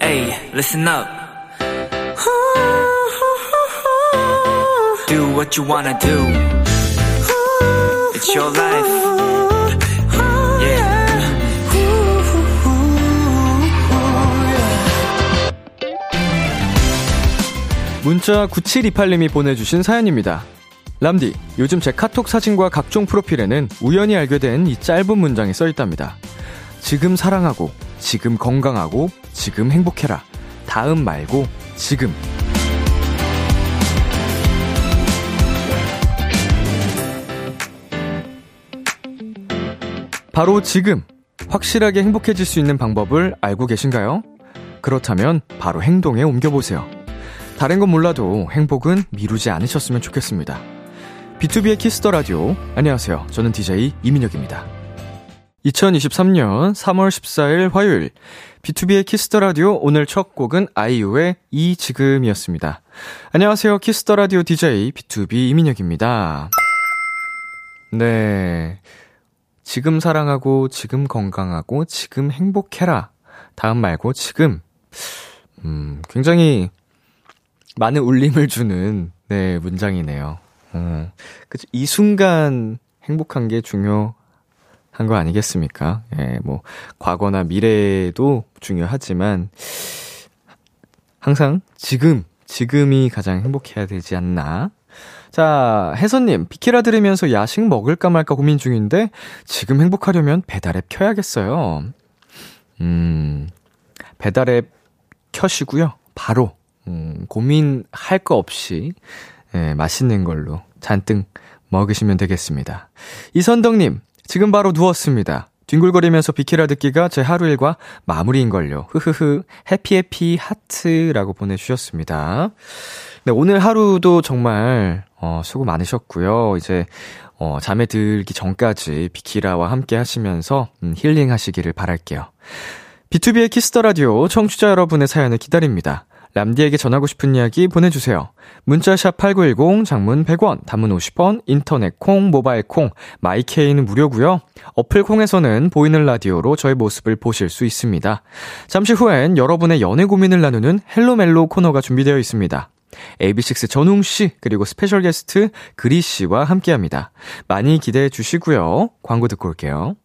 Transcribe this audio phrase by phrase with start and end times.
[0.00, 1.06] Hey, listen up.
[5.06, 6.16] Do what you wanna do.
[8.14, 9.96] It's your life.
[18.04, 20.42] 문자 9728님이 보내주신 사연입니다.
[21.00, 26.16] 람디, 요즘 제 카톡 사진과 각종 프로필에는 우연히 알게 된 이 짧은 문장이 써 있답니다.
[26.86, 30.22] 지금 사랑하고, 지금 건강하고, 지금 행복해라.
[30.68, 32.14] 다음 말고, 지금.
[40.32, 41.02] 바로 지금,
[41.48, 44.22] 확실하게 행복해질 수 있는 방법을 알고 계신가요?
[44.80, 46.86] 그렇다면 바로 행동에 옮겨보세요.
[47.58, 50.60] 다른 건 몰라도 행복은 미루지 않으셨으면 좋겠습니다.
[51.40, 52.54] B2B의 키스터 라디오.
[52.76, 53.26] 안녕하세요.
[53.32, 54.75] 저는 DJ 이민혁입니다.
[55.66, 58.10] 2023년 3월 14일 화요일
[58.62, 62.82] B2B의 키스터 라디오 오늘 첫 곡은 아이유의 이 지금이었습니다.
[63.32, 63.78] 안녕하세요.
[63.78, 66.50] 키스터 라디오 DJ B2B 이민혁입니다.
[67.92, 68.80] 네.
[69.64, 73.10] 지금 사랑하고 지금 건강하고 지금 행복해라.
[73.56, 74.60] 다음 말고 지금
[75.64, 76.70] 음, 굉장히
[77.76, 80.38] 많은 울림을 주는 네, 문장이네요.
[80.74, 81.12] 어,
[81.48, 81.66] 그치.
[81.72, 84.14] 이 순간 행복한 게 중요
[84.96, 86.02] 한 거 아니겠습니까?
[86.18, 86.62] 예, 뭐,
[86.98, 89.50] 과거나 미래도 중요하지만,
[91.20, 94.70] 항상 지금, 지금이 가장 행복해야 되지 않나?
[95.30, 99.10] 자, 혜선님, 비키라 들으면서 야식 먹을까 말까 고민 중인데,
[99.44, 101.84] 지금 행복하려면 배달앱 켜야겠어요.
[102.80, 103.50] 음,
[104.16, 104.70] 배달앱
[105.32, 105.92] 켜시고요.
[106.14, 106.56] 바로,
[106.88, 108.92] 음, 고민할 거 없이,
[109.54, 111.26] 예, 맛있는 걸로 잔뜩
[111.68, 112.88] 먹으시면 되겠습니다.
[113.34, 115.48] 이선덕님, 지금 바로 누웠습니다.
[115.66, 118.86] 뒹굴거리면서 비키라 듣기가 제 하루 일과 마무리인걸요.
[118.90, 122.50] 흐흐흐, 해피해피 하트라고 보내주셨습니다.
[123.24, 126.56] 네, 오늘 하루도 정말, 어, 수고 많으셨고요.
[126.56, 126.86] 이제,
[127.38, 132.30] 어, 잠에 들기 전까지 비키라와 함께 하시면서, 음, 힐링 하시기를 바랄게요.
[133.10, 136.06] B2B의 키스터 라디오 청취자 여러분의 사연을 기다립니다.
[136.36, 138.30] 람디에게 전하고 싶은 이야기 보내주세요.
[138.64, 144.40] 문자 샵 8910, 장문 100원, 단문 50원, 인터넷 콩, 모바일 콩, My K는 무료고요
[144.74, 148.22] 어플 콩에서는 보이는 라디오로 저의 모습을 보실 수 있습니다.
[148.66, 152.70] 잠시 후엔 여러분의 연애 고민을 나누는 헬로멜로 코너가 준비되어 있습니다.
[153.20, 157.12] AB6IX 전웅씨, 그리고 스페셜 게스트 그리씨와 함께 합니다.
[157.48, 158.90] 많이 기대해 주시고요.
[159.02, 159.96] 광고 듣고 올게요.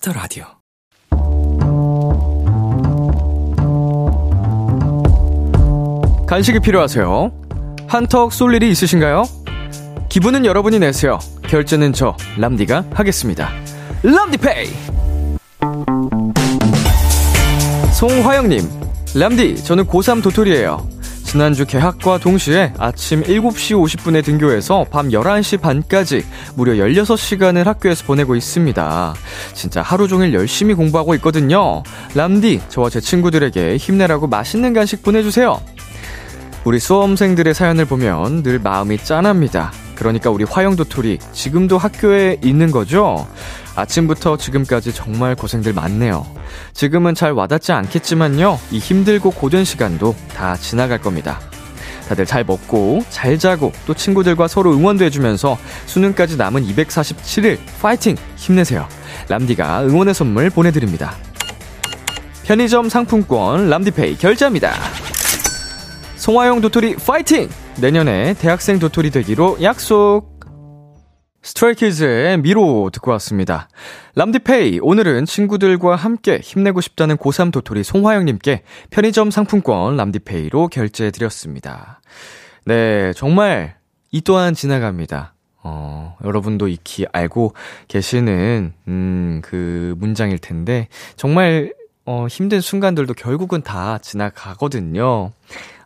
[0.00, 0.44] Kiss the Radio.
[6.26, 7.30] 간식이 필요하세요?
[7.86, 9.24] 한턱 쏠 일이 있으신가요?
[10.08, 11.18] 기분은 여러분이 내세요.
[11.42, 13.50] 결제는 저 람디가 하겠습니다.
[14.02, 14.68] 람디페이.
[17.92, 18.68] 송화영님,
[19.14, 20.88] 람디, 저는 고3 도토리예요.
[21.30, 26.26] 지난주 개학과 동시에 아침 7시 50분에 등교해서 밤 11시 반까지
[26.56, 29.14] 무려 16시간을 학교에서 보내고 있습니다.
[29.54, 31.84] 진짜 하루 종일 열심히 공부하고 있거든요.
[32.16, 35.60] 람디, 저와 제 친구들에게 힘내라고 맛있는 간식 보내주세요.
[36.64, 39.70] 우리 수험생들의 사연을 보면 늘 마음이 짠합니다.
[40.00, 43.28] 그러니까 우리 화영 도토리 지금도 학교에 있는 거죠?
[43.76, 46.26] 아침부터 지금까지 정말 고생들 많네요.
[46.72, 48.58] 지금은 잘 와닿지 않겠지만요.
[48.70, 51.38] 이 힘들고 고된 시간도 다 지나갈 겁니다.
[52.08, 58.88] 다들 잘 먹고 잘 자고 또 친구들과 서로 응원도 해주면서 수능까지 남은 247일 파이팅 힘내세요.
[59.28, 61.14] 람디가 응원의 선물 보내드립니다.
[62.44, 64.72] 편의점 상품권 람디페이 결제합니다.
[66.16, 67.50] 송화영 도토리 파이팅!
[67.80, 70.38] 내년에 대학생 도토리 되기로 약속!
[71.40, 73.70] 스트레이키즈의 미로 듣고 왔습니다.
[74.16, 82.02] 람디페이, 오늘은 친구들과 함께 힘내고 싶다는 고3 도토리 송화영님께 편의점 상품권 람디페이로 결제해드렸습니다.
[82.66, 83.76] 네, 정말
[84.10, 85.32] 이 또한 지나갑니다.
[85.62, 87.54] 어, 여러분도 익히 알고
[87.88, 91.72] 계시는, 음, 그 문장일 텐데, 정말,
[92.04, 95.30] 어, 힘든 순간들도 결국은 다 지나가거든요.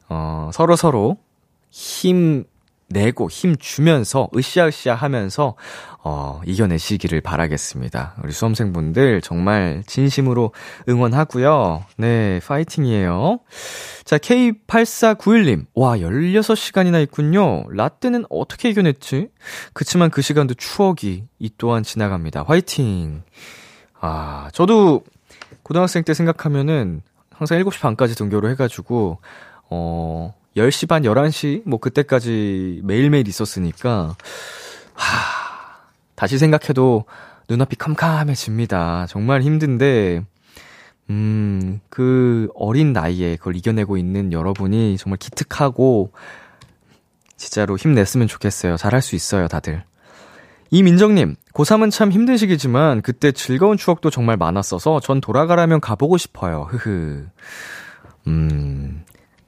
[0.08, 1.18] 어, 서로서로
[1.74, 2.44] 힘
[2.86, 5.56] 내고 힘 주면서 으쌰으쌰 하면서
[6.04, 8.14] 어, 이겨내시기를 바라겠습니다.
[8.22, 10.52] 우리 수험생분들 정말 진심으로
[10.88, 11.84] 응원하고요.
[11.96, 13.40] 네, 파이팅이에요.
[14.04, 15.66] 자, K8491 님.
[15.74, 17.64] 와, 16시간이나 있군요.
[17.70, 19.30] 라떼는 어떻게 이겨냈지?
[19.72, 22.44] 그치만 그 시간도 추억이 이 또한 지나갑니다.
[22.46, 23.24] 화이팅!
[24.00, 25.02] 아, 저도
[25.64, 29.18] 고등학생 때 생각하면은 항상 7시 반까지 등교를 해 가지고,
[29.70, 34.16] 어, 10시 반, 11시, 뭐 그때까지 매일매일 있었으니까,
[34.94, 35.84] 하,
[36.14, 37.04] 다시 생각해도
[37.48, 39.06] 눈앞이 캄캄해집니다.
[39.08, 40.24] 정말 힘든데,
[41.10, 46.12] 음, 그 어린 나이에 그걸 이겨내고 있는 여러분이 정말 기특하고,
[47.36, 48.76] 진짜로 힘냈으면 좋겠어요.
[48.76, 49.82] 잘할 수 있어요, 다들.
[50.70, 56.66] 이민정님, 고3은 참 힘든 시기지만 그때 즐거운 추억도 정말 많았어서 전 돌아가라면 가보고 싶어요.
[56.70, 57.26] 흐흐.
[58.26, 59.04] 음,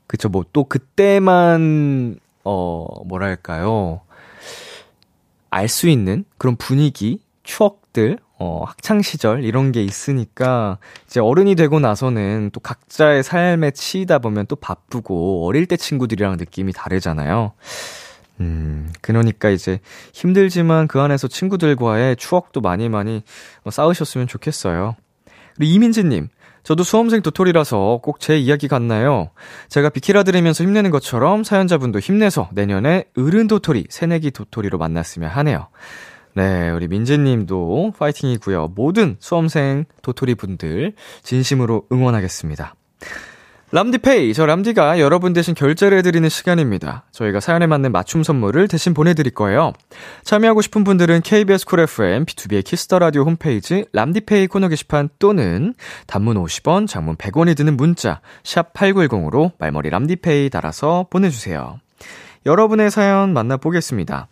[0.07, 4.01] 그쵸, 뭐, 또 그때만, 어, 뭐랄까요.
[5.51, 12.51] 알 수 있는 그런 분위기, 추억들, 어, 학창시절, 이런 게 있으니까, 이제 어른이 되고 나서는
[12.53, 17.53] 또 각자의 삶에 치이다 보면 또 바쁘고, 어릴 때 친구들이랑 느낌이 다르잖아요.
[18.41, 19.81] 음, 그러니까 이제
[20.13, 23.23] 힘들지만 그 안에서 친구들과의 추억도 많이 많이
[23.65, 24.95] 어, 쌓으셨으면 좋겠어요.
[25.57, 26.29] 그리고 이민지님,
[26.67, 29.31] 저도 수험생 도토리라서 꼭 제 이야기 같나요?
[29.69, 35.69] 제가 비키라 들으면서 힘내는 것처럼 사연자분도 힘내서 내년에 어른 도토리, 새내기 도토리로 만났으면 하네요.
[36.35, 38.73] 네, 우리 민재님도 파이팅이고요.
[38.75, 42.75] 모든 수험생 도토리 분들 진심으로 응원하겠습니다.
[43.73, 47.03] 람디페이, 저 람디가 여러분 대신 결제를 해드리는 시간입니다.
[47.11, 49.73] 저희가 사연에 맞는 맞춤 선물을 대신 보내드릴 거예요.
[50.23, 55.75] 참여하고 싶은 분들은 KBS 쿨 FM, B2B의 키스터 라디오 홈페이지 람디페이 코너 게시판 또는
[56.07, 61.81] 단문 50원, 장문 100원이 드는 문자 샵 #8910으로 말머리 람디페이 달아서 보내주세요.
[62.47, 64.29] 여러분의 사연 만나보겠습니다.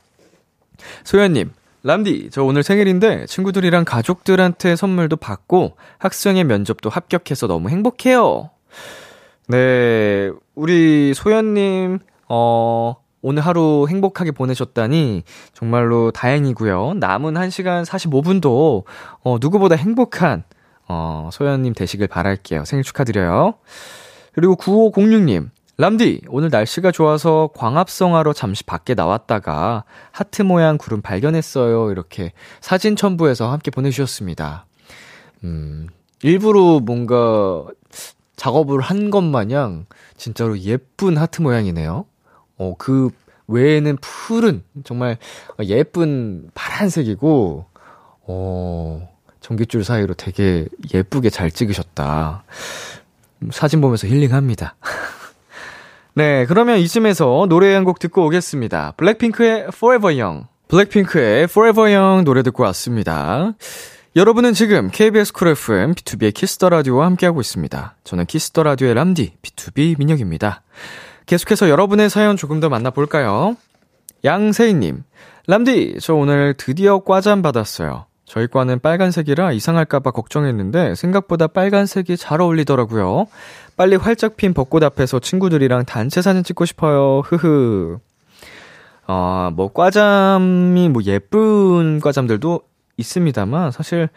[1.03, 1.51] 소연님,
[1.83, 8.51] 람디, 저 오늘 생일인데 친구들이랑 가족들한테 선물도 받고 학생의 면접도 합격해서 너무 행복해요.
[9.47, 11.99] 네, 우리 소연님,
[12.29, 16.95] 어, 오늘 하루 행복하게 보내셨다니 정말로 다행이고요.
[16.95, 18.85] 남은 1시간 45분도
[19.23, 20.45] 어, 누구보다 행복한
[20.89, 22.65] 어, 소연님 되시길 바랄게요.
[22.65, 23.55] 생일 축하드려요.
[24.35, 31.91] 그리고 9506님, 람디, 오늘 날씨가 좋아서 광합성하러 잠시 밖에 나왔다가 하트 모양 구름 발견했어요.
[31.91, 34.67] 이렇게 사진 첨부해서 함께 보내주셨습니다.
[35.45, 35.89] 음,
[36.23, 37.65] 일부러 뭔가
[38.37, 39.87] 작업을 한 것 마냥
[40.17, 42.05] 진짜로 예쁜 하트 모양이네요.
[42.59, 43.11] 어, 그
[43.47, 45.19] 외에는 푸른, 정말
[45.65, 47.67] 예쁜 파란색이고,
[48.27, 49.09] 어,
[49.41, 52.45] 전깃줄 사이로 되게 예쁘게 잘 찍으셨다.
[53.51, 54.77] 사진 보면서 힐링합니다.
[56.15, 58.93] 네, 그러면 이쯤에서 노래 한 곡 듣고 오겠습니다.
[58.97, 60.47] 블랙핑크의 Forever Young.
[60.69, 63.53] 블랙핑크의 Forever Young 노래 듣고 왔습니다.
[64.17, 67.97] 여러분은 지금 KBS 쿨 FM B2B의 키스터 라디오와 함께하고 있습니다.
[68.05, 70.63] 저는 키스터 라디오의 람디 B2B 민혁입니다.
[71.27, 73.57] 계속해서 여러분의 사연 조금 더 만나볼까요?
[74.23, 75.03] 양세희님,
[75.49, 78.07] 람디, 저 오늘 드디어 과잠 받았어요.
[78.25, 83.27] 저희 과는 빨간색이라 이상할까봐 걱정했는데 생각보다 빨간색이 잘 어울리더라고요.
[83.77, 87.23] 빨리 활짝 핀 벚꽃 앞에서 친구들이랑 단체 사진 찍고 싶어요.
[87.25, 87.99] 흐흐.
[89.07, 92.63] 아, 뭐, 과잠이 뭐 예쁜 과잠들도
[92.97, 94.09] 있습니다만 사실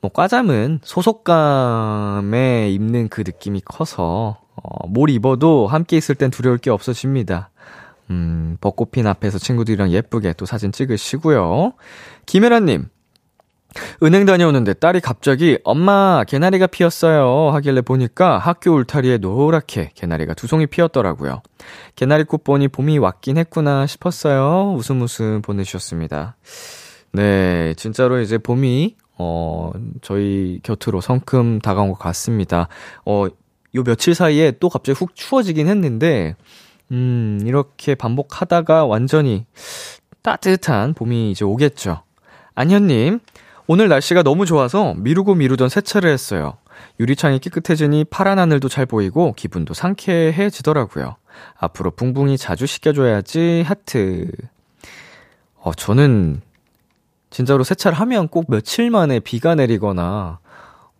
[0.00, 6.70] 뭐 과잠은 소속감에 입는 그 느낌이 커서 어, 뭘 입어도 함께 있을 땐 두려울 게
[6.70, 7.50] 없어집니다.
[8.10, 11.74] 음, 벚꽃 핀 앞에서 친구들이랑 예쁘게 또 사진 찍으시고요.
[12.26, 12.88] 김혜라님,
[14.02, 20.66] 은행 다녀오는데 딸이 갑자기 엄마 개나리가 피었어요 하길래 보니까 학교 울타리에 노랗게 개나리가 두 송이
[20.66, 21.42] 피었더라고요.
[21.94, 24.74] 개나리꽃 보니 봄이 왔긴 했구나 싶었어요.
[24.76, 26.36] 웃음 웃음 보내주셨습니다.
[27.12, 32.68] 네, 진짜로 이제 봄이, 어, 저희 곁으로 성큼 다가온 것 같습니다.
[33.04, 33.26] 어,
[33.74, 36.36] 요 며칠 사이에 또 갑자기 훅 추워지긴 했는데,
[36.92, 39.46] 음, 이렇게 반복하다가 완전히
[40.22, 42.02] 따뜻한 봄이 이제 오겠죠.
[42.54, 43.20] 안현님,
[43.66, 46.58] 오늘 날씨가 너무 좋아서 미루고 미루던 세차를 했어요.
[46.98, 51.16] 유리창이 깨끗해지니 파란 하늘도 잘 보이고 기분도 상쾌해지더라고요.
[51.56, 54.30] 앞으로 붕붕이 자주 시켜줘야지 하트.
[55.56, 56.40] 어, 저는
[57.30, 60.40] 진짜로 세차를 하면 꼭 며칠 만에 비가 내리거나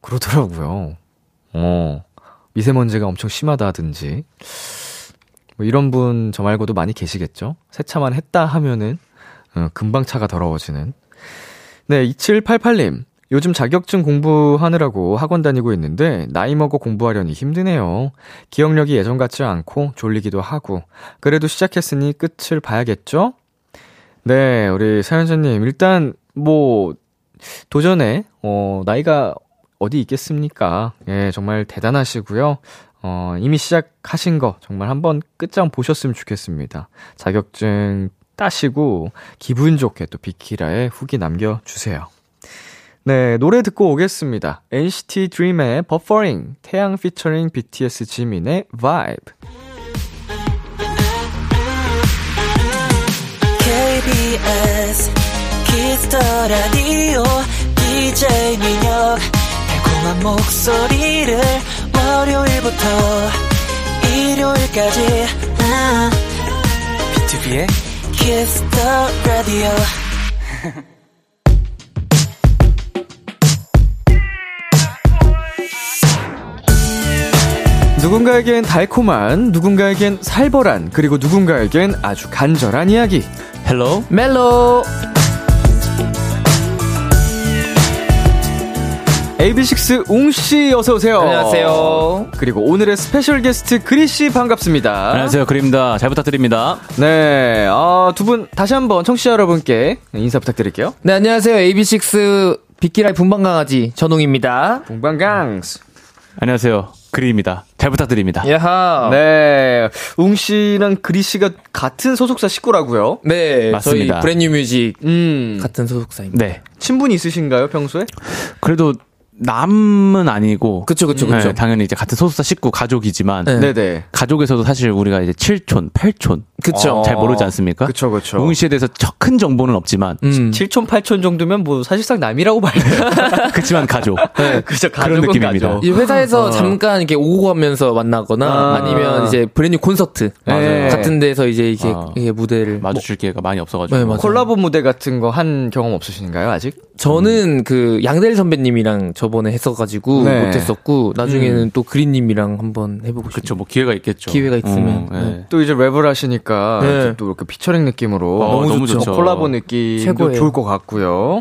[0.01, 0.97] 그러더라고요.
[1.53, 2.05] 어,
[2.55, 4.25] 미세먼지가 엄청 심하다든지.
[5.57, 7.57] 뭐 이런 분 저 말고도 많이 계시겠죠?
[7.71, 8.99] 세차만 했다 하면은,
[9.55, 10.93] 어, 금방 차가 더러워지는.
[11.87, 13.05] 네, 2788님.
[13.33, 18.11] 요즘 자격증 공부하느라고 학원 다니고 있는데 나이 먹어 공부하려니 힘드네요.
[18.51, 20.83] 기억력이 예전 같지 않고 졸리기도 하고
[21.21, 23.35] 그래도 시작했으니 끝을 봐야겠죠?
[24.25, 26.95] 네, 우리 사연자님 일단 뭐
[27.71, 29.35] 도전에 어 나이가
[29.79, 30.93] 어디 있겠습니까?
[31.09, 32.59] 예, 정말 대단하시고요.
[33.03, 36.89] 어, 이미 시작하신 거 정말 한번 끝장 보셨으면 좋겠습니다.
[37.17, 42.07] 자격증 따시고 기분 좋게 또 비키라에 후기 남겨주세요.
[43.05, 44.63] 네, 노래 듣고 오겠습니다.
[44.71, 49.33] NCT DREAM의 Buffering, 태양 피처링 BTS 지민의 Vibe.
[53.61, 55.30] KBS
[55.71, 56.19] Kiss the
[56.49, 57.23] Radio
[57.77, 59.19] DJ 민혁
[60.03, 61.41] 달콤한 목소리를
[61.95, 62.85] 월요일부터
[64.09, 65.27] 일요일까지.
[67.15, 67.67] 비투비의
[68.13, 69.69] Kiss the Radio.
[78.03, 83.23] 누군가에겐 달콤한, 누군가에겐 살벌한, 그리고 누군가에겐 아주 간절한 이야기.
[83.67, 84.83] Hello 멜로
[89.41, 91.19] AB6IX 웅씨 어서오세요.
[91.23, 92.29] 안녕하세요.
[92.37, 95.13] 그리고 오늘의 special 게스트 그리씨 반갑습니다.
[95.13, 100.93] 안녕하세요 그리입니다 잘 부탁드립니다 네, 아, 두 분 다시 한번 청취자 여러분께 인사 부탁드릴게요.
[101.01, 105.81] 네 안녕하세요 AB6IX 비키라의 붕방강아지 전웅입니다 붕방강쥐.
[106.39, 113.21] 안녕하세요 그리입니다 잘 부탁드립니다 야하 네, 웅 씨랑 그리 씨가 같은 소속사 식구라고요.
[113.25, 114.15] 네 맞습니다.
[114.17, 118.05] 저희 Brand New Music 음, 같은 소속사입니다 네 친분 있으신가요, 평소에?
[118.61, 118.93] 그래도
[119.41, 123.59] 남은 아니고 그쵸 그쵸 네, 그쵸 당연히 이제 같은 소속사 식구 가족이지만 네.
[123.59, 124.05] 네네.
[124.13, 127.87] 가족에서도 사실 우리가 이제 7촌, 8촌 그쵸 잘 모르지 않습니까?
[127.87, 128.39] 그쵸, 그쵸.
[128.43, 130.51] 웅 씨에 대해서 저- 큰 정보는 없지만 음.
[130.53, 133.01] 7촌, 8촌 정도면 뭐 사실상 남이라고 봐야 돼요.
[133.55, 134.19] 그렇지만 가족
[134.67, 135.81] 그죠, 그런 느낌입니다.
[135.83, 138.77] 이 회사에서 잠깐 이렇게 오고 가면서 만나거나 아.
[138.77, 138.81] 아.
[138.87, 140.91] 니면 이제 Brand New 콘서트 맞아요.
[140.91, 142.09] 같은 데서 이제 이게, 아.
[142.15, 144.19] 이게 무대를 마주칠 기회가 많이 없어가지고 네, 맞아요.
[144.19, 146.75] 콜라보 무대 같은 거 한 경험 없으신가요, 아직?
[146.99, 150.45] 저는 그 양다일 선배님이랑 저 번에 했어가지고 네.
[150.47, 153.41] 못했었고 나중에는 또 그리님이랑 한번 해보고 싶어요.
[153.41, 155.09] 그쵸 뭐 기회가 있겠죠 기회가 있으면.
[155.11, 155.47] 음, 네.
[155.49, 157.15] 또 이제 랩을 하시니까 네.
[157.17, 159.13] 또 이렇게 피처링 느낌으로 어, 너무 좋죠.
[159.13, 160.35] 콜라보 느낌도 최고예요.
[160.35, 161.41] 좋을 것 같고요.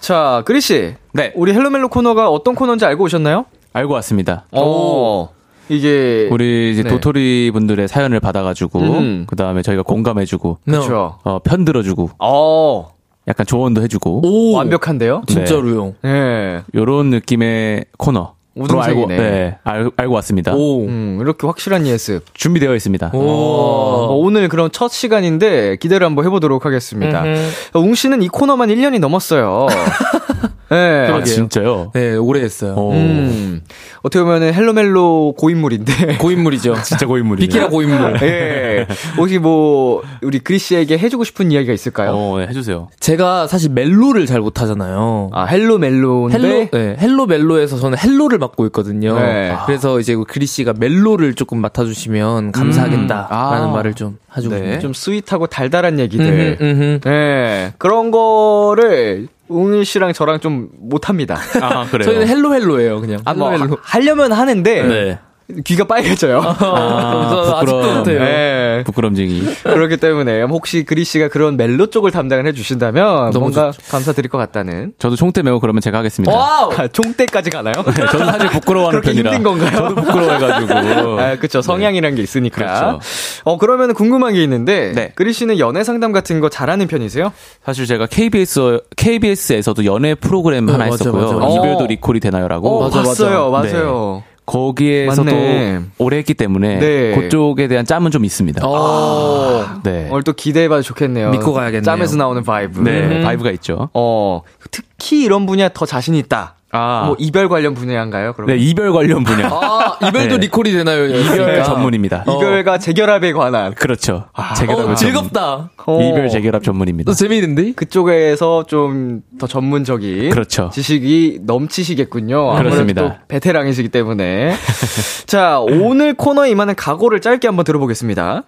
[0.00, 0.94] 자, 그리 씨.
[1.12, 1.32] 네.
[1.34, 3.46] 우리 헬로멜로 코너가 어떤 코너인지 알고 오셨나요?
[3.72, 5.28] 알고 왔습니다 어.
[5.68, 6.88] 이게 우리 이제 네.
[6.88, 9.24] 도토리 분들의 사연을 받아가지고 음.
[9.28, 10.72] 그 다음에 저희가 공감해주고 네.
[10.72, 11.18] 그렇죠.
[11.24, 12.88] 어, 편 들어주고 어.
[13.28, 15.22] 약간 조언도 해주고 오 완벽한데요?
[15.26, 15.94] 진짜로요.
[16.04, 16.62] 예.
[16.74, 19.00] 요런 느낌의 코너 우등생이네.
[19.00, 20.54] 알고, 네, 알, 알고 왔습니다.
[20.54, 20.84] 오.
[20.86, 22.22] 음, 이렇게 확실한 예습.
[22.34, 23.10] 준비되어 있습니다.
[23.14, 23.18] 오.
[23.20, 27.22] 어, 오늘 그럼 첫 시간인데 기대를 한번 해보도록 하겠습니다.
[27.24, 27.38] 음흠.
[27.74, 29.66] 웅 씨는 이 코너만 1년이 넘었어요.
[30.70, 31.08] 네.
[31.10, 31.92] 아, 진짜요?
[31.94, 32.74] 네 오래 했어요.
[32.76, 33.62] 오, 음.
[34.02, 36.18] 어떻게 보면 Hello멜로 고인물인데.
[36.20, 36.76] 고인물이죠.
[36.84, 37.46] 진짜 고인물이네.
[37.46, 38.18] 비키라 고인물.
[38.22, 38.86] 예.
[39.16, 42.10] 혹시 뭐, 우리 그리 씨에게 해주고 싶은 이야기가 있을까요?
[42.14, 42.88] 어, 네, 해주세요.
[43.00, 45.30] 제가 사실 멜로를 잘 못하잖아요.
[45.32, 46.38] 아, Hello멜로인데.
[46.38, 49.18] Hello, 네, Hello 멜로에서 저는 hello를 맡고 있거든요.
[49.18, 49.54] 네.
[49.66, 53.70] 그래서 이제 그리 씨가 멜로를 조금 맡아주시면 감사하겠다라는 아.
[53.72, 54.60] 말을 좀 해주고 네.
[54.60, 54.80] 싶네요.
[54.80, 56.56] 좀 sweet하고 달달한 얘기들.
[56.60, 57.00] 음흠, 음흠.
[57.04, 57.72] 네.
[57.78, 61.38] 그런 거를 웅이 씨랑 저랑 좀 못합니다.
[61.62, 62.04] 아, 그래요?
[62.08, 63.20] 저희는 hello hello예요, 그냥.
[63.24, 63.74] 아, 뭐, hello hello.
[63.76, 64.82] 하- 하려면 하는데.
[64.82, 65.18] 네.
[65.64, 66.42] 귀가 빨개져요.
[66.58, 67.98] 저 아, 아직도 부끄러움.
[67.98, 68.20] 못해요.
[68.20, 68.84] 네.
[68.84, 69.42] 부끄럼쟁이.
[69.62, 74.92] 그렇기 때문에 혹시 그리 씨가 그런 멜로 쪽을 담당을 해주신다면 뭔가 감사드릴 것 같다는.
[74.98, 76.30] 저도 총대 메고 그러면 제가 하겠습니다.
[76.34, 76.70] wow!
[76.76, 77.72] 아, 총대까지 가나요?
[77.82, 79.32] 네, 저는 사실 부끄러워하는 편이라.
[79.32, 79.88] 힘든 건가요?
[79.88, 80.74] 저도 부끄러워해가지고.
[81.20, 81.62] 아, 그쵸.
[81.62, 82.56] 성향이란 게 있으니까.
[82.56, 83.00] 그렇죠.
[83.44, 84.92] 어, 그러면 궁금한 게 있는데.
[84.94, 85.12] 네.
[85.14, 87.32] 그리 씨는 연애 상담 같은 거 잘하는 편이세요?
[87.64, 91.38] 사실 제가 KBS, KBS에서도 연애 프로그램 하나 네, 맞아, 했었고요.
[91.38, 91.54] 맞아.
[91.56, 91.86] 이별도 어.
[91.86, 92.80] 리콜이 되나요라고.
[92.82, 93.50] 맞아, 봤어요.
[93.50, 93.72] 맞아.
[93.72, 94.22] 맞아요.
[94.48, 95.80] 거기에서도 맞네.
[95.98, 97.14] 오래 했기 때문에 네.
[97.14, 98.66] 그쪽에 대한 짬은 좀 있습니다.
[98.66, 99.80] 어.
[99.84, 100.08] 네.
[100.10, 101.30] 오늘 또 기대해봐도 좋겠네요.
[101.30, 101.82] 믿고 가야겠네요.
[101.82, 102.80] 짬에서 나오는 vibe.
[102.80, 103.90] 네, vibe가 있죠.
[103.92, 106.54] 어, 특히 이런 분야 더 자신 있다.
[106.70, 108.34] 아, 뭐 이별 관련 분야인가요?
[108.34, 108.48] 그럼?
[108.48, 109.48] 네, 이별 관련 분야.
[109.50, 110.46] 아, 이별도 네.
[110.46, 111.06] 리콜이 되나요?
[111.06, 112.24] 이별 전문입니다.
[112.28, 114.26] 이별과 재결합에 관한 그렇죠.
[114.34, 115.70] 아, 재결합 어, 즐겁다.
[115.86, 117.10] 어, 이별 재결합 전문입니다.
[117.10, 117.72] 더 재미있는데?
[117.72, 120.70] 그쪽에서 좀 더 전문적인 그렇죠.
[120.72, 122.56] 지식이 넘치시겠군요.
[122.56, 123.02] 그렇습니다.
[123.02, 124.54] 또 베테랑이시기 때문에.
[125.26, 128.42] 자, 오늘 코너에 임하는 각오를 짧게 한번 들어보겠습니다.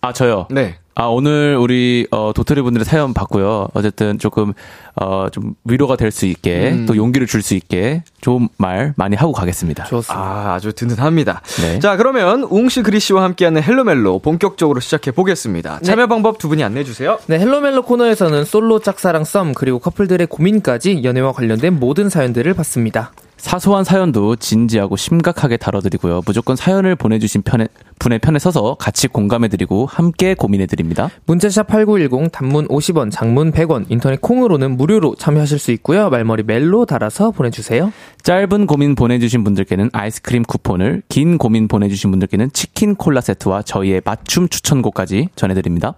[0.00, 0.46] 아, 저요.
[0.50, 0.76] 네.
[1.00, 3.68] 아, 오늘 우리, 어, 도토리 분들의 사연 받고요.
[3.72, 4.52] 어쨌든 조금,
[4.96, 6.86] 어, 좀 위로가 될 수 있게, 음.
[6.86, 9.84] 또 용기를 줄 수 있게 좋은 말 많이 하고 가겠습니다.
[9.84, 10.20] 좋습니다.
[10.20, 11.40] 아, 아주 든든합니다.
[11.62, 11.78] 네.
[11.78, 15.78] 자, 그러면 웅씨 그리씨와 함께하는 Hello멜로 본격적으로 시작해 보겠습니다.
[15.84, 17.20] 참여 방법 두 분이 안내해 주세요.
[17.26, 23.12] 네, Hello멜로 코너에서는 솔로 짝사랑 썸 그리고 커플들의 고민까지 연애와 관련된 모든 사연들을 받습니다.
[23.38, 26.22] 사소한 사연도 진지하고 심각하게 다뤄드리고요.
[26.26, 27.68] 무조건 사연을 보내주신 편에,
[27.98, 31.08] 분의 편에 서서 같이 공감해드리고 함께 고민해드립니다.
[31.26, 36.10] 문자샵 8910 단문 50원, 장문 100원, 인터넷 콩으로는 무료로 참여하실 수 있고요.
[36.10, 37.92] 말머리 멜로 달아서 보내주세요.
[38.22, 44.48] 짧은 고민 보내주신 분들께는 아이스크림 쿠폰을, 긴 고민 보내주신 분들께는 치킨 콜라 세트와 저희의 맞춤
[44.48, 45.94] 추천곡까지 전해드립니다.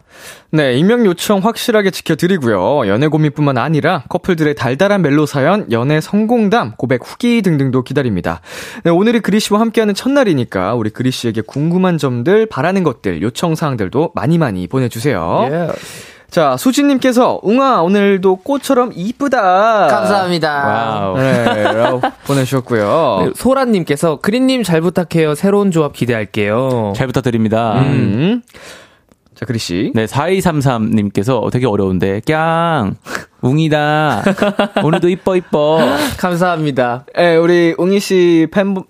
[0.53, 2.87] 네, 익명 요청 확실하게 지켜드리고요.
[2.87, 8.41] 연애 고민뿐만 아니라 커플들의 달달한 멜로 사연, 연애 성공담, 고백 후기 등등도 기다립니다.
[8.85, 14.67] 네, 오늘이 그리씨와 함께하는 첫날이니까 우리 그리씨에게 궁금한 점들, 바라는 것들, 요청 사항들도 많이 많이
[14.67, 15.49] 보내주세요.
[15.51, 15.69] 예.
[16.31, 19.89] 자, 수진님께서 웅아 오늘도 꽃처럼 이쁘다.
[19.89, 20.67] 감사합니다.
[20.67, 21.19] Wow.
[21.19, 21.45] 네,
[22.27, 23.23] 보내주셨고요.
[23.25, 25.35] 네, 소라님께서 그리님 잘 부탁해요.
[25.35, 26.93] 새로운 조합 기대할게요.
[26.95, 27.81] 잘 부탁드립니다.
[27.81, 28.43] 음.
[29.41, 29.91] 자, 그리씨.
[29.95, 32.97] 네, 4233님께서 되게 어려운데, 깡,
[33.41, 34.23] 웅이다.
[34.85, 35.79] 오늘도 이뻐, 이뻐.
[36.19, 37.07] 감사합니다.
[37.19, 38.85] 예, 우리 웅이 씨 팬덤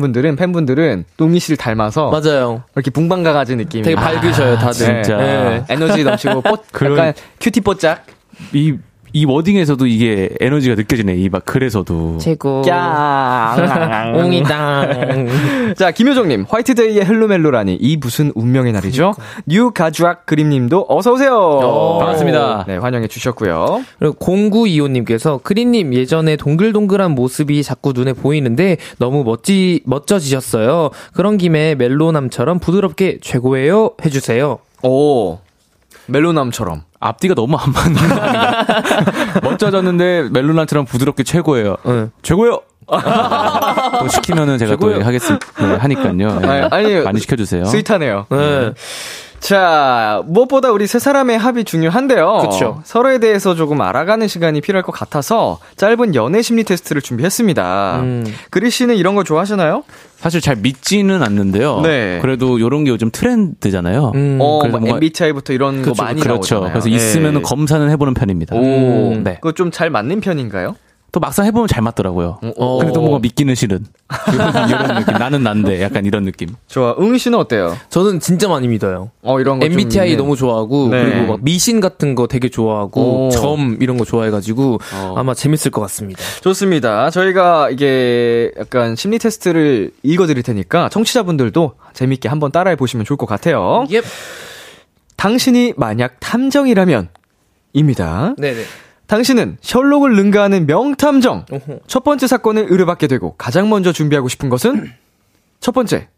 [0.00, 2.64] 분들은 팬분들은 웅이 씨를 닮아서 맞아요.
[2.74, 4.72] 이렇게 붕방강아지 느낌이 되게 밝으셔요, 다들.
[5.04, 5.16] 진짜.
[5.18, 8.04] 네, 에너지 넘치고 뽀, 그런- 약간 cutie 뽀짝.
[8.52, 8.74] 이,
[9.12, 11.14] 이 wording에서도 이게 에너지가 느껴지네.
[11.16, 12.18] 이 막 글에서도.
[12.18, 12.62] 최고.
[12.68, 13.54] 야.
[14.16, 15.74] 웅이다.
[15.76, 19.14] 자, 김효정님, 화이트데이의 Hello멜로라니, 이 무슨 운명의 날이죠?
[19.46, 21.98] new 가족 그리님도 어서오세요.
[22.00, 22.64] 반갑습니다.
[22.68, 23.82] 네, 환영해 주셨고요.
[23.98, 30.90] 그리고 0925님께서 크리님 예전에 동글동글한 모습이 자꾸 눈에 보이는데 너무 멋지, 멋져지셨어요.
[31.14, 34.58] 그런 김에 멜로남처럼 부드럽게 최고예요 해주세요.
[34.82, 35.38] 오,
[36.06, 36.82] 멜로남처럼.
[37.02, 38.66] 앞뒤가 너무 안 맞는 거 아닌가?
[39.42, 41.76] 멋져졌는데 멜로나처럼 부드럽게 최고예요.
[41.86, 42.10] 응.
[42.22, 42.60] 최고요!
[44.00, 45.06] 또 시키면은 제가 또 최고요.
[45.06, 45.46] 하겠습니다.
[45.58, 46.12] 네, 하니까요.
[46.12, 46.24] 네.
[46.48, 47.64] 아니, 아니, 많이 시켜주세요.
[47.64, 48.26] 스윗하네요.
[48.30, 48.72] 네.
[49.42, 52.38] 자, 무엇보다 우리 세 사람의 합이 중요한데요.
[52.48, 52.80] 그쵸.
[52.84, 58.00] 서로에 대해서 조금 알아가는 시간이 필요할 것 같아서 짧은 연애 심리 테스트를 준비했습니다.
[58.02, 58.24] 음.
[58.50, 59.82] 그리 씨는 이런 거 좋아하시나요?
[60.16, 61.80] 사실 잘 믿지는 않는데요.
[61.80, 62.20] 네.
[62.22, 64.12] 그래도 이런 게 요즘 트렌드잖아요.
[64.14, 64.38] 음.
[64.40, 66.54] 어, 그래서 뭐 MBTI부터 이런 그렇죠, 거 많이 그렇죠.
[66.54, 66.72] 나오잖아요.
[66.74, 66.94] 그래서 예.
[66.94, 68.54] 있으면 검사는 해보는 편입니다.
[68.54, 69.24] 오, 음.
[69.24, 69.34] 네.
[69.40, 70.76] 그거 좀 잘 맞는 편인가요?
[71.12, 72.40] 또 막상 해보면 잘 맞더라고요.
[72.56, 72.78] 어.
[72.78, 73.84] 근데 또 뭔가 믿기는 싫은.
[74.32, 75.14] 이런, 이런 느낌.
[75.18, 75.82] 나는 난데.
[75.82, 76.48] 약간 이런 느낌.
[76.68, 76.96] 좋아.
[76.98, 77.76] 응 씨는 어때요?
[77.90, 79.10] 저는 진짜 많이 믿어요.
[79.20, 79.66] 어, 이런 거.
[79.66, 80.24] 좀 MBTI 있는.
[80.24, 81.04] 너무 좋아하고 네.
[81.04, 83.30] 그리고 막 미신 같은 거 되게 좋아하고 오.
[83.30, 85.14] 점 이런 거 좋아해가지고 어.
[85.18, 86.18] 아마 재밌을 것 같습니다.
[86.40, 87.10] 좋습니다.
[87.10, 93.84] 저희가 이게 약간 심리 테스트를 읽어드릴 테니까 청취자분들도 재밌게 한번 따라해 보시면 좋을 것 같아요.
[93.92, 94.00] 예.
[95.16, 97.10] 당신이 만약 탐정이라면
[97.74, 98.34] 입니다.
[98.38, 98.62] 네네.
[99.12, 101.44] 당신은 셜록을 능가하는 명탐정.
[101.52, 101.80] 오호.
[101.86, 104.90] 첫 번째 사건을 의뢰받게 되고 가장 먼저 준비하고 싶은 것은
[105.60, 106.08] 첫 번째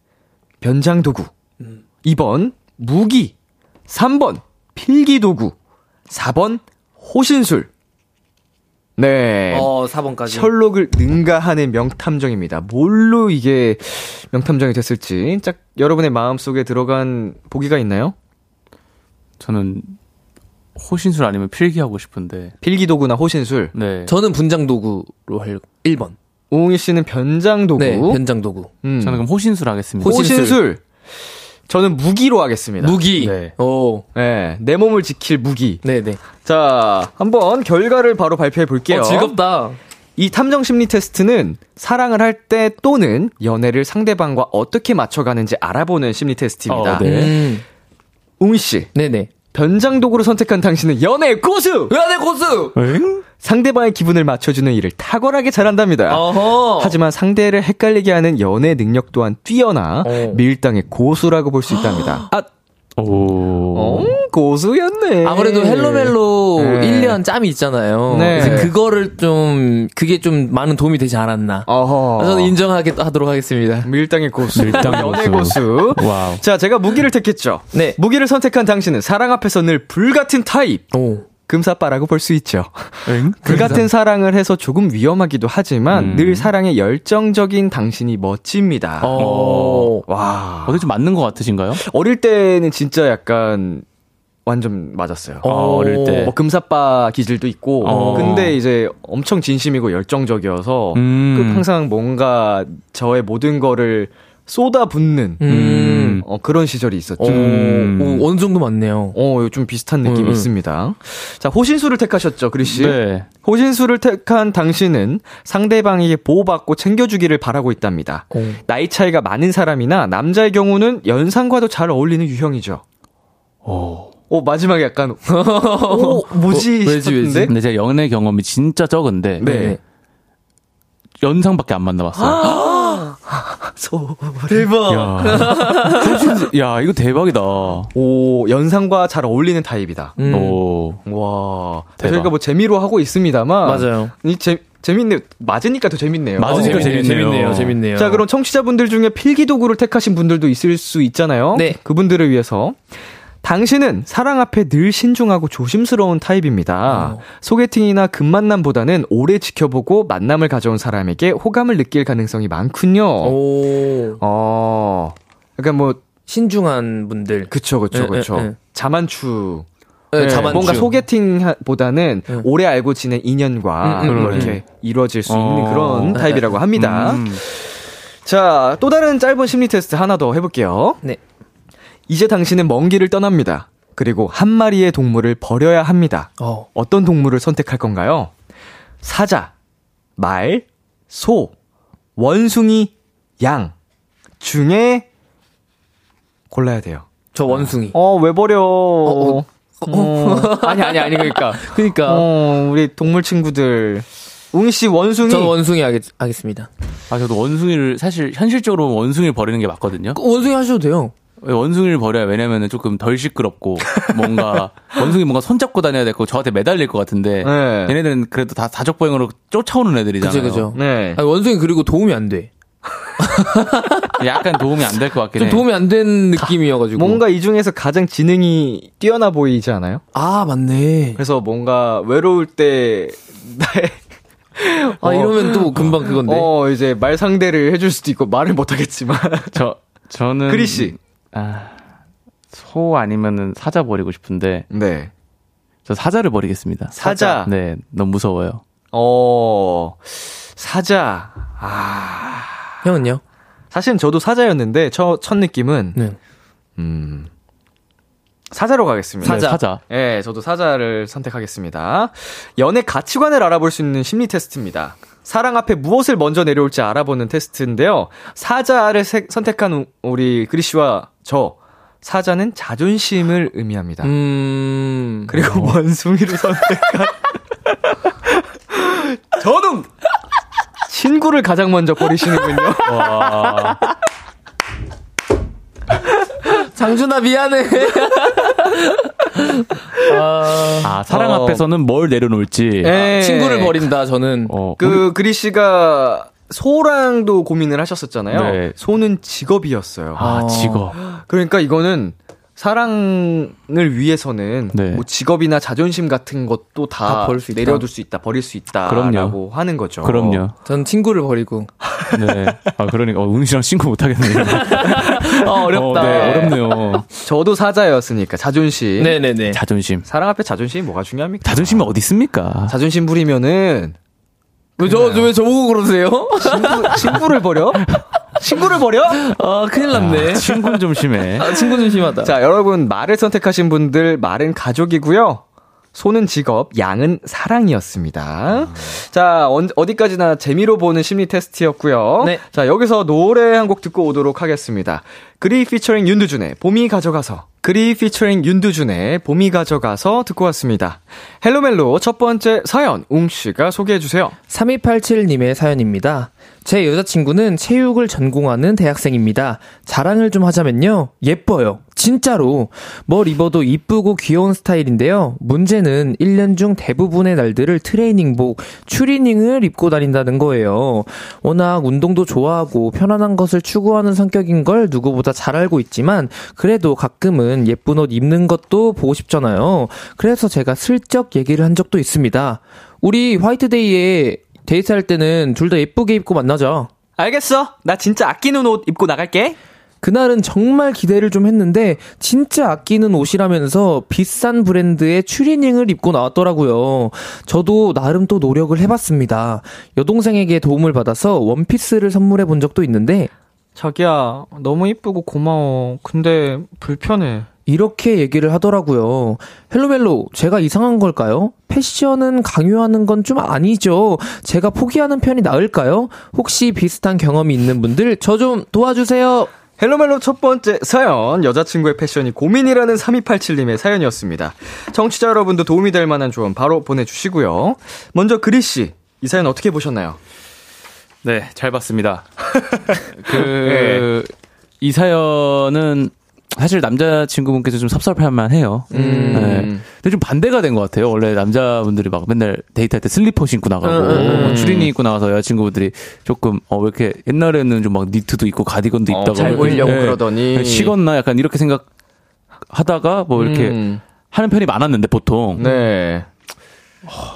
[0.61, 1.25] 변장 도구.
[2.07, 3.35] 2번 무기.
[3.89, 4.41] 3번
[4.77, 5.55] 필기 도구.
[6.07, 6.61] 4번
[6.97, 7.69] 호신술.
[8.95, 9.59] 네.
[9.59, 10.29] 어 4번까지.
[10.29, 12.61] 셜록을 능가하는 명탐정입니다.
[12.61, 13.77] 뭘로 이게
[14.31, 18.15] 명탐정이 됐을지 짝 여러분의 마음속에 들어간 보기가 있나요?
[19.41, 19.83] 저는
[20.91, 22.53] 호신술 아니면 필기 하고 싶은데.
[22.61, 23.71] 필기 도구나 호신술.
[23.75, 24.07] 네.
[24.07, 26.11] 저는 분장 도구로 할 1번.
[26.51, 27.85] 우웅이 씨는 변장 도구.
[27.85, 28.67] 네, 변장 도구.
[28.85, 29.01] 음.
[29.01, 30.09] 저는 그럼 호신술 하겠습니다.
[30.09, 30.79] 호신- 호신술.
[31.69, 32.87] 저는 무기로 하겠습니다.
[32.91, 33.27] 무기.
[33.27, 33.53] 네.
[33.59, 34.05] 오.
[34.15, 35.79] 네, 내 몸을 지킬 무기.
[35.83, 36.17] 네네.
[36.45, 39.01] 자, 한번 결과를 바로 발표해 볼게요.
[39.01, 39.71] 어, 즐겁다.
[40.17, 46.97] 이 탐정 심리 테스트는 사랑을 할 때 또는 연애를 상대방과 어떻게 맞춰가는지 알아보는 심리 테스트입니다.
[46.97, 47.23] 어, 네.
[47.25, 47.61] 음.
[48.39, 49.31] 웅이 씨, 네네.
[49.55, 51.89] 변장 도구로 선택한 당신은 연애 고수!
[51.91, 52.73] 연애 고수!
[52.77, 53.23] 엥?
[53.39, 56.17] 상대방의 기분을 맞춰주는 일을 탁월하게 잘한답니다.
[56.19, 56.81] 어허.
[56.83, 60.33] 하지만 상대를 헷갈리게 하는 연애 능력 또한 뛰어나 어.
[60.35, 62.29] 밀당의 고수라고 볼 수 있답니다.
[62.33, 62.43] 아,
[62.97, 63.75] 오.
[63.77, 65.27] 어, 고수였네.
[65.27, 66.81] 아무래도 Hello멜로 네.
[66.91, 68.17] 1년 짬이 있잖아요.
[68.19, 68.41] 네.
[68.41, 71.65] 그래서 그거를 좀, 그게 좀 많은 도움이 되지 않았나.
[71.67, 72.25] 어허.
[72.25, 73.83] 저는 인정하게 하도록 하겠습니다.
[73.87, 74.63] 밀당의 고수.
[74.65, 75.95] 밀당의 연애 고수.
[75.97, 76.07] 고수.
[76.07, 76.39] Wow.
[76.41, 77.61] 자, 제가 무기를 택했죠.
[77.73, 77.95] 네.
[77.99, 80.95] 무기를 선택한 당신은 사랑 앞에서 늘 불같은 타입.
[80.97, 81.19] 오.
[81.47, 82.65] 금사빠라고 볼 수 있죠.
[83.09, 83.33] 엥?
[83.45, 86.17] 불같은 사랑을 해서 조금 위험하기도 하지만 음.
[86.17, 89.01] 늘 사랑에 열정적인 당신이 멋집니다.
[89.05, 90.01] 어.
[90.07, 90.65] 와.
[90.69, 91.73] 어디 좀 맞는 것 같으신가요?
[91.93, 93.83] 어릴 때는 진짜 약간
[94.47, 95.41] 완전 맞았어요.
[95.45, 96.25] 아, 어릴 때.
[96.25, 98.15] 뭐 금사빠 기질도 있고 어.
[98.15, 101.35] 근데 이제 엄청 진심이고 열정적이어서 음.
[101.39, 104.09] 그 항상 뭔가 저의 모든 거를
[104.47, 105.47] 쏟아붓는 음.
[105.47, 106.23] 음.
[106.27, 107.23] 어, 그런 시절이 있었죠.
[107.23, 108.19] 오, 음.
[108.21, 109.13] 오, 어느 정도 많네요.
[109.17, 110.33] 어, 좀 비슷한 느낌이 음, 음.
[110.33, 110.95] 있습니다.
[111.39, 112.83] 자, 호신수를 택하셨죠, 그리 씨?
[112.83, 113.25] 네.
[113.47, 118.27] 호신수를 택한 당신은 상대방에게 보호받고 챙겨주기를 바라고 있답니다.
[118.35, 118.43] 오.
[118.67, 122.83] 나이 차이가 많은 사람이나 남자의 경우는 연상과도 잘 어울리는 유형이죠.
[123.65, 124.11] 오.
[124.29, 126.87] 오, 마지막에 약간, 오, 뭐지?
[126.87, 127.19] 어, 왜지, 싶었는데?
[127.21, 127.47] 왜지?
[127.47, 129.79] 근데 제가 연애 경험이 진짜 적은데 네.
[131.23, 132.65] 연상밖에 안 만나봤어요.
[133.77, 134.17] 소,
[134.49, 134.95] 대박.
[134.95, 135.25] 야,
[136.77, 137.41] 야 이거 대박이다.
[137.95, 140.15] 오, 연상과 잘 어울리는 타입이다.
[140.21, 140.95] 음, 오.
[141.07, 141.83] 와.
[141.99, 142.15] 대박.
[142.15, 143.67] 저희가 뭐 재미로 하고 있습니다만.
[143.67, 144.11] 맞아요.
[144.25, 145.21] 이 재, 재밌네.
[145.39, 146.41] 맞으니까 더 재밌네요.
[146.41, 147.05] 맞으니까 어, 재밌네요.
[147.05, 147.55] 재밌네요.
[147.55, 147.97] 재밌네요.
[147.97, 151.57] 자, 그럼 청취자분들 중에 필기도구를 택하신 분들도 있을 수 있잖아요.
[151.59, 151.75] 네.
[151.83, 152.75] 그분들을 위해서.
[153.45, 157.19] 당신은 사랑 앞에 늘 신중하고 조심스러운 타입입니다.
[157.19, 157.23] 어.
[157.43, 163.05] 소개팅이나 급만남보다는 오래 지켜보고 만남을 가져온 사람에게 호감을 느낄 가능성이 많군요.
[163.07, 165.15] 오, 어.
[165.57, 167.51] 그러니까 뭐 신중한 분들.
[167.51, 168.39] 그쵸 그쵸 예, 그쵸.
[168.39, 168.55] 예, 예.
[168.73, 169.65] 자만추.
[170.11, 170.41] 네, 네.
[170.41, 172.41] 뭔가 소개팅보다는 음.
[172.45, 175.71] 오래 알고 지낸 인연과 음, 음, 뭐 음, 이렇게 이루어질 수 있는 어.
[175.71, 177.13] 그런 타입이라고 합니다.
[177.13, 177.27] 음.
[178.25, 180.97] 자, 또 다른 짧은 심리 테스트 하나 더 해볼게요.
[181.03, 181.17] 네.
[182.09, 183.69] 이제 당신은 먼 길을 떠납니다.
[183.95, 186.31] 그리고 한 마리의 동물을 버려야 합니다.
[186.41, 186.69] 어.
[186.75, 188.31] 어떤 동물을 선택할 건가요?
[189.01, 189.53] 사자,
[190.17, 190.67] 말,
[191.09, 191.53] 소,
[192.17, 192.95] 원숭이,
[193.43, 193.73] 양
[194.39, 195.09] 중에
[196.49, 197.05] 골라야 돼요.
[197.35, 197.91] 저 원숭이.
[197.95, 198.63] 어, 왜 버려?
[198.63, 199.45] 어, 어,
[200.63, 201.53] 아니, 아니, 아니, 그러니까.
[201.75, 202.15] 그니까.
[202.17, 204.03] 어, 우리 동물 친구들.
[204.53, 205.31] 웅이 씨 원숭이.
[205.31, 206.71] 저는 원숭이 하겠, 하겠습니다.
[207.11, 210.15] 아 저도 원숭이를 사실 현실적으로 원숭이를 버리는 게 맞거든요.
[210.15, 211.13] 그 원숭이 하셔도 돼요.
[211.47, 213.77] 왜 원숭이를 버려야 왜냐면은 조금 덜 시끄럽고
[214.17, 217.87] 뭔가 원숭이 뭔가 손잡고 다녀야 되고 저한테 매달릴 것 같은데 네.
[217.89, 220.43] 얘네들은 그래도 다 다적보행으로 쫓아오는 애들이잖아요.
[220.43, 220.75] 그죠, 그죠.
[220.77, 221.15] 네.
[221.19, 222.51] 아니, 원숭이 그리고 도움이 안 돼.
[224.27, 225.51] 약간 도움이 안 될 것 같긴 좀 해.
[225.51, 226.99] 도움이 안 되는 느낌이어가지고.
[226.99, 230.01] 뭔가 이 중에서 가장 지능이 뛰어나 보이지 않아요?
[230.13, 231.13] 아, 맞네.
[231.15, 233.09] 그래서 뭔가 외로울 때
[233.59, 233.91] 나의
[235.01, 235.13] 아, 어.
[235.15, 236.37] 이러면 또 금방 그건데.
[236.39, 239.19] 어 이제 말 상대를 해줄 수도 있고 말을 못 하겠지만
[239.53, 239.77] 저
[240.09, 240.95] 저는 그리 씨.
[241.35, 241.71] 아,
[242.49, 245.11] 소 아니면은 사자 버리고 싶은데 네
[245.87, 246.89] 저 사자를 버리겠습니다.
[246.93, 247.45] 사자.
[247.47, 248.63] 네, 너무 무서워요.
[248.91, 249.95] 어
[250.57, 252.43] 사자 아
[252.85, 253.21] 형은요?
[253.69, 256.17] 사실 저도 사자였는데 첫, 첫 느낌은 네.
[256.79, 257.27] 음
[258.51, 259.35] 사자로 가겠습니다.
[259.35, 259.81] 네, 사자.
[259.91, 262.11] 네, 저도 사자를 선택하겠습니다.
[262.59, 264.97] 연애 가치관을 알아볼 수 있는 심리 테스트입니다.
[265.23, 268.09] 사랑 앞에 무엇을 먼저 내려올지 알아보는 테스트인데요.
[268.35, 271.57] 사자를 세- 선택한 우- 우리 그리 씨와 저
[272.01, 274.05] 사자는 자존심을 의미합니다.
[274.05, 275.25] 음.
[275.27, 277.07] 그리고 원숭이를 선택한
[279.43, 279.85] 저는
[280.91, 282.57] 친구를 가장 먼저 버리시는군요.
[282.93, 283.79] 와.
[286.75, 287.65] 장준아, 미안해.
[290.19, 291.45] 아, 아, 사랑 어.
[291.45, 292.83] 앞에서는 뭘 내려놓을지.
[292.83, 293.23] 네.
[293.23, 294.49] 친구를 버린다, 저는.
[294.51, 298.53] 어, 그 그리 씨가 소랑도 고민을 하셨었잖아요.
[298.53, 298.73] 네.
[298.77, 300.15] 소는 직업이었어요.
[300.17, 300.93] 아, 직업.
[301.27, 302.13] 그러니까 이거는
[302.55, 303.51] 사랑을
[303.99, 304.91] 위해서는 네.
[304.93, 307.61] 뭐 직업이나 자존심 같은 것도 다, 다 버릴 수 있다.
[307.61, 309.51] 내려둘 수 있다, 버릴 수 있다라고 그럼요.
[309.51, 310.05] 하는 거죠.
[310.05, 310.51] 그럼요.
[310.65, 311.67] 전 친구를 버리고.
[312.25, 312.47] 네.
[312.77, 314.45] 아, 그러니까, 어, 웅 씨랑 친구 못 하겠네요.
[315.49, 316.01] 아, 어렵다.
[316.01, 317.05] 어, 네, 어렵네요.
[317.27, 319.03] 저도 사자였으니까 자존심.
[319.03, 319.51] 네네네.
[319.51, 320.03] 자존심.
[320.05, 321.43] 사랑 앞에 자존심이 뭐가 중요합니까?
[321.51, 322.69] 자존심이 어디 있습니까?
[322.71, 323.95] 자존심 부리면은
[324.79, 326.11] 왜 저, 왜 저보고 그러세요?
[326.43, 327.73] 친구, 친구를 버려?
[328.41, 329.03] 친구를 버려?
[329.39, 330.31] 아, 큰일 났네.
[330.33, 331.39] 아, 친구는 좀 심해.
[331.39, 332.25] 아, 친구 좀 심하다.
[332.25, 335.45] 자, 여러분 말을 선택하신 분들 말은 가족이고요.
[335.93, 338.67] 소는 직업, 양은 사랑이었습니다.
[339.13, 342.25] 자, 언- 어디까지나 재미로 보는 심리 테스트였고요.
[342.27, 342.41] 네.
[342.51, 345.03] 자, 여기서 노래 한 곡 듣고 오도록 하겠습니다.
[345.39, 347.47] 그리 피처링 윤두준의 봄이 가져가서.
[347.65, 351.01] 그리 피처링 윤두준의 봄이 가져가서 듣고 왔습니다.
[351.47, 354.31] 헬로멜로 첫 번째 사연 웅씨가 소개해 주세요.
[354.49, 356.31] 3287님의 사연입니다.
[356.65, 359.59] 제 여자친구는 체육을 전공하는 대학생입니다.
[359.85, 361.11] 자랑을 좀 하자면요.
[361.23, 361.81] 예뻐요.
[361.95, 362.69] 진짜로.
[363.07, 365.37] 뭘 입어도 이쁘고 귀여운 스타일인데요.
[365.41, 371.05] 문제는 1년 중 대부분의 날들을 트레이닝복, 추리닝을 입고 다닌다는 거예요.
[371.43, 377.99] 워낙 운동도 좋아하고 편안한 것을 추구하는 성격인 걸 누구보다 잘 알고 있지만 그래도 가끔은 예쁜
[377.99, 379.89] 옷 입는 것도 보고 싶잖아요.
[380.17, 382.61] 그래서 제가 슬쩍 얘기를 한 적도 있습니다.
[383.01, 386.89] 우리 화이트데이에 데이트할 때는 둘 다 예쁘게 입고 만나자.
[387.17, 387.75] 알겠어.
[387.85, 389.57] 나 진짜 아끼는 옷 입고 나갈게.
[390.01, 397.11] 그날은 정말 기대를 좀 했는데 진짜 아끼는 옷이라면서 비싼 브랜드의 추리닝을 입고 나왔더라고요.
[397.47, 399.63] 저도 나름 또 노력을 해봤습니다.
[399.97, 403.29] 여동생에게 도움을 받아서 원피스를 선물해 본 적도 있는데
[403.73, 405.99] 자기야, 너무 이쁘고 고마워.
[406.03, 407.45] 근데 불편해.
[407.67, 409.39] 이렇게 얘기를 하더라고요.
[409.75, 411.53] 헬로멜로, 제가 이상한 걸까요?
[411.69, 414.19] 패션은 강요하는 건 좀 아니죠.
[414.43, 416.09] 제가 포기하는 편이 나을까요?
[416.37, 419.47] 혹시 비슷한 경험이 있는 분들 저 좀 도와주세요.
[419.83, 424.55] 헬로멜로 첫 번째 사연, 여자친구의 패션이 고민이라는 3287님의 사연이었습니다.
[424.93, 427.75] 청취자 여러분도 도움이 될 만한 조언 바로 보내주시고요.
[428.13, 430.17] 먼저 그리 씨, 이 사연 어떻게 보셨나요?
[431.23, 432.25] 네, 잘 봤습니다.
[433.25, 434.23] 그,
[434.81, 436.11] 이 사연은
[436.57, 438.85] 사실 남자친구분께서 좀 섭섭할만 해요.
[438.95, 439.33] 음.
[439.35, 439.61] 네.
[439.97, 441.11] 근데 좀 반대가 된 것 같아요.
[441.11, 444.55] 원래 남자분들이 막 맨날 데이트할 때 슬리퍼 신고 나가고, 음, 음, 음.
[444.55, 445.91] 추리닝 입고 나가서 여자친구분들이
[446.25, 449.37] 조금, 어, 왜 이렇게 옛날에는 좀 막 니트도 입고 가디건도 어, 입다가.
[449.37, 450.65] 잘 보이려고 그러더니.
[450.65, 451.17] 식었나?
[451.17, 451.87] 약간 이렇게 생각
[452.69, 455.63] 하다가 뭐 이렇게 음, 하는 편이 많았는데 보통.
[455.63, 456.25] 네.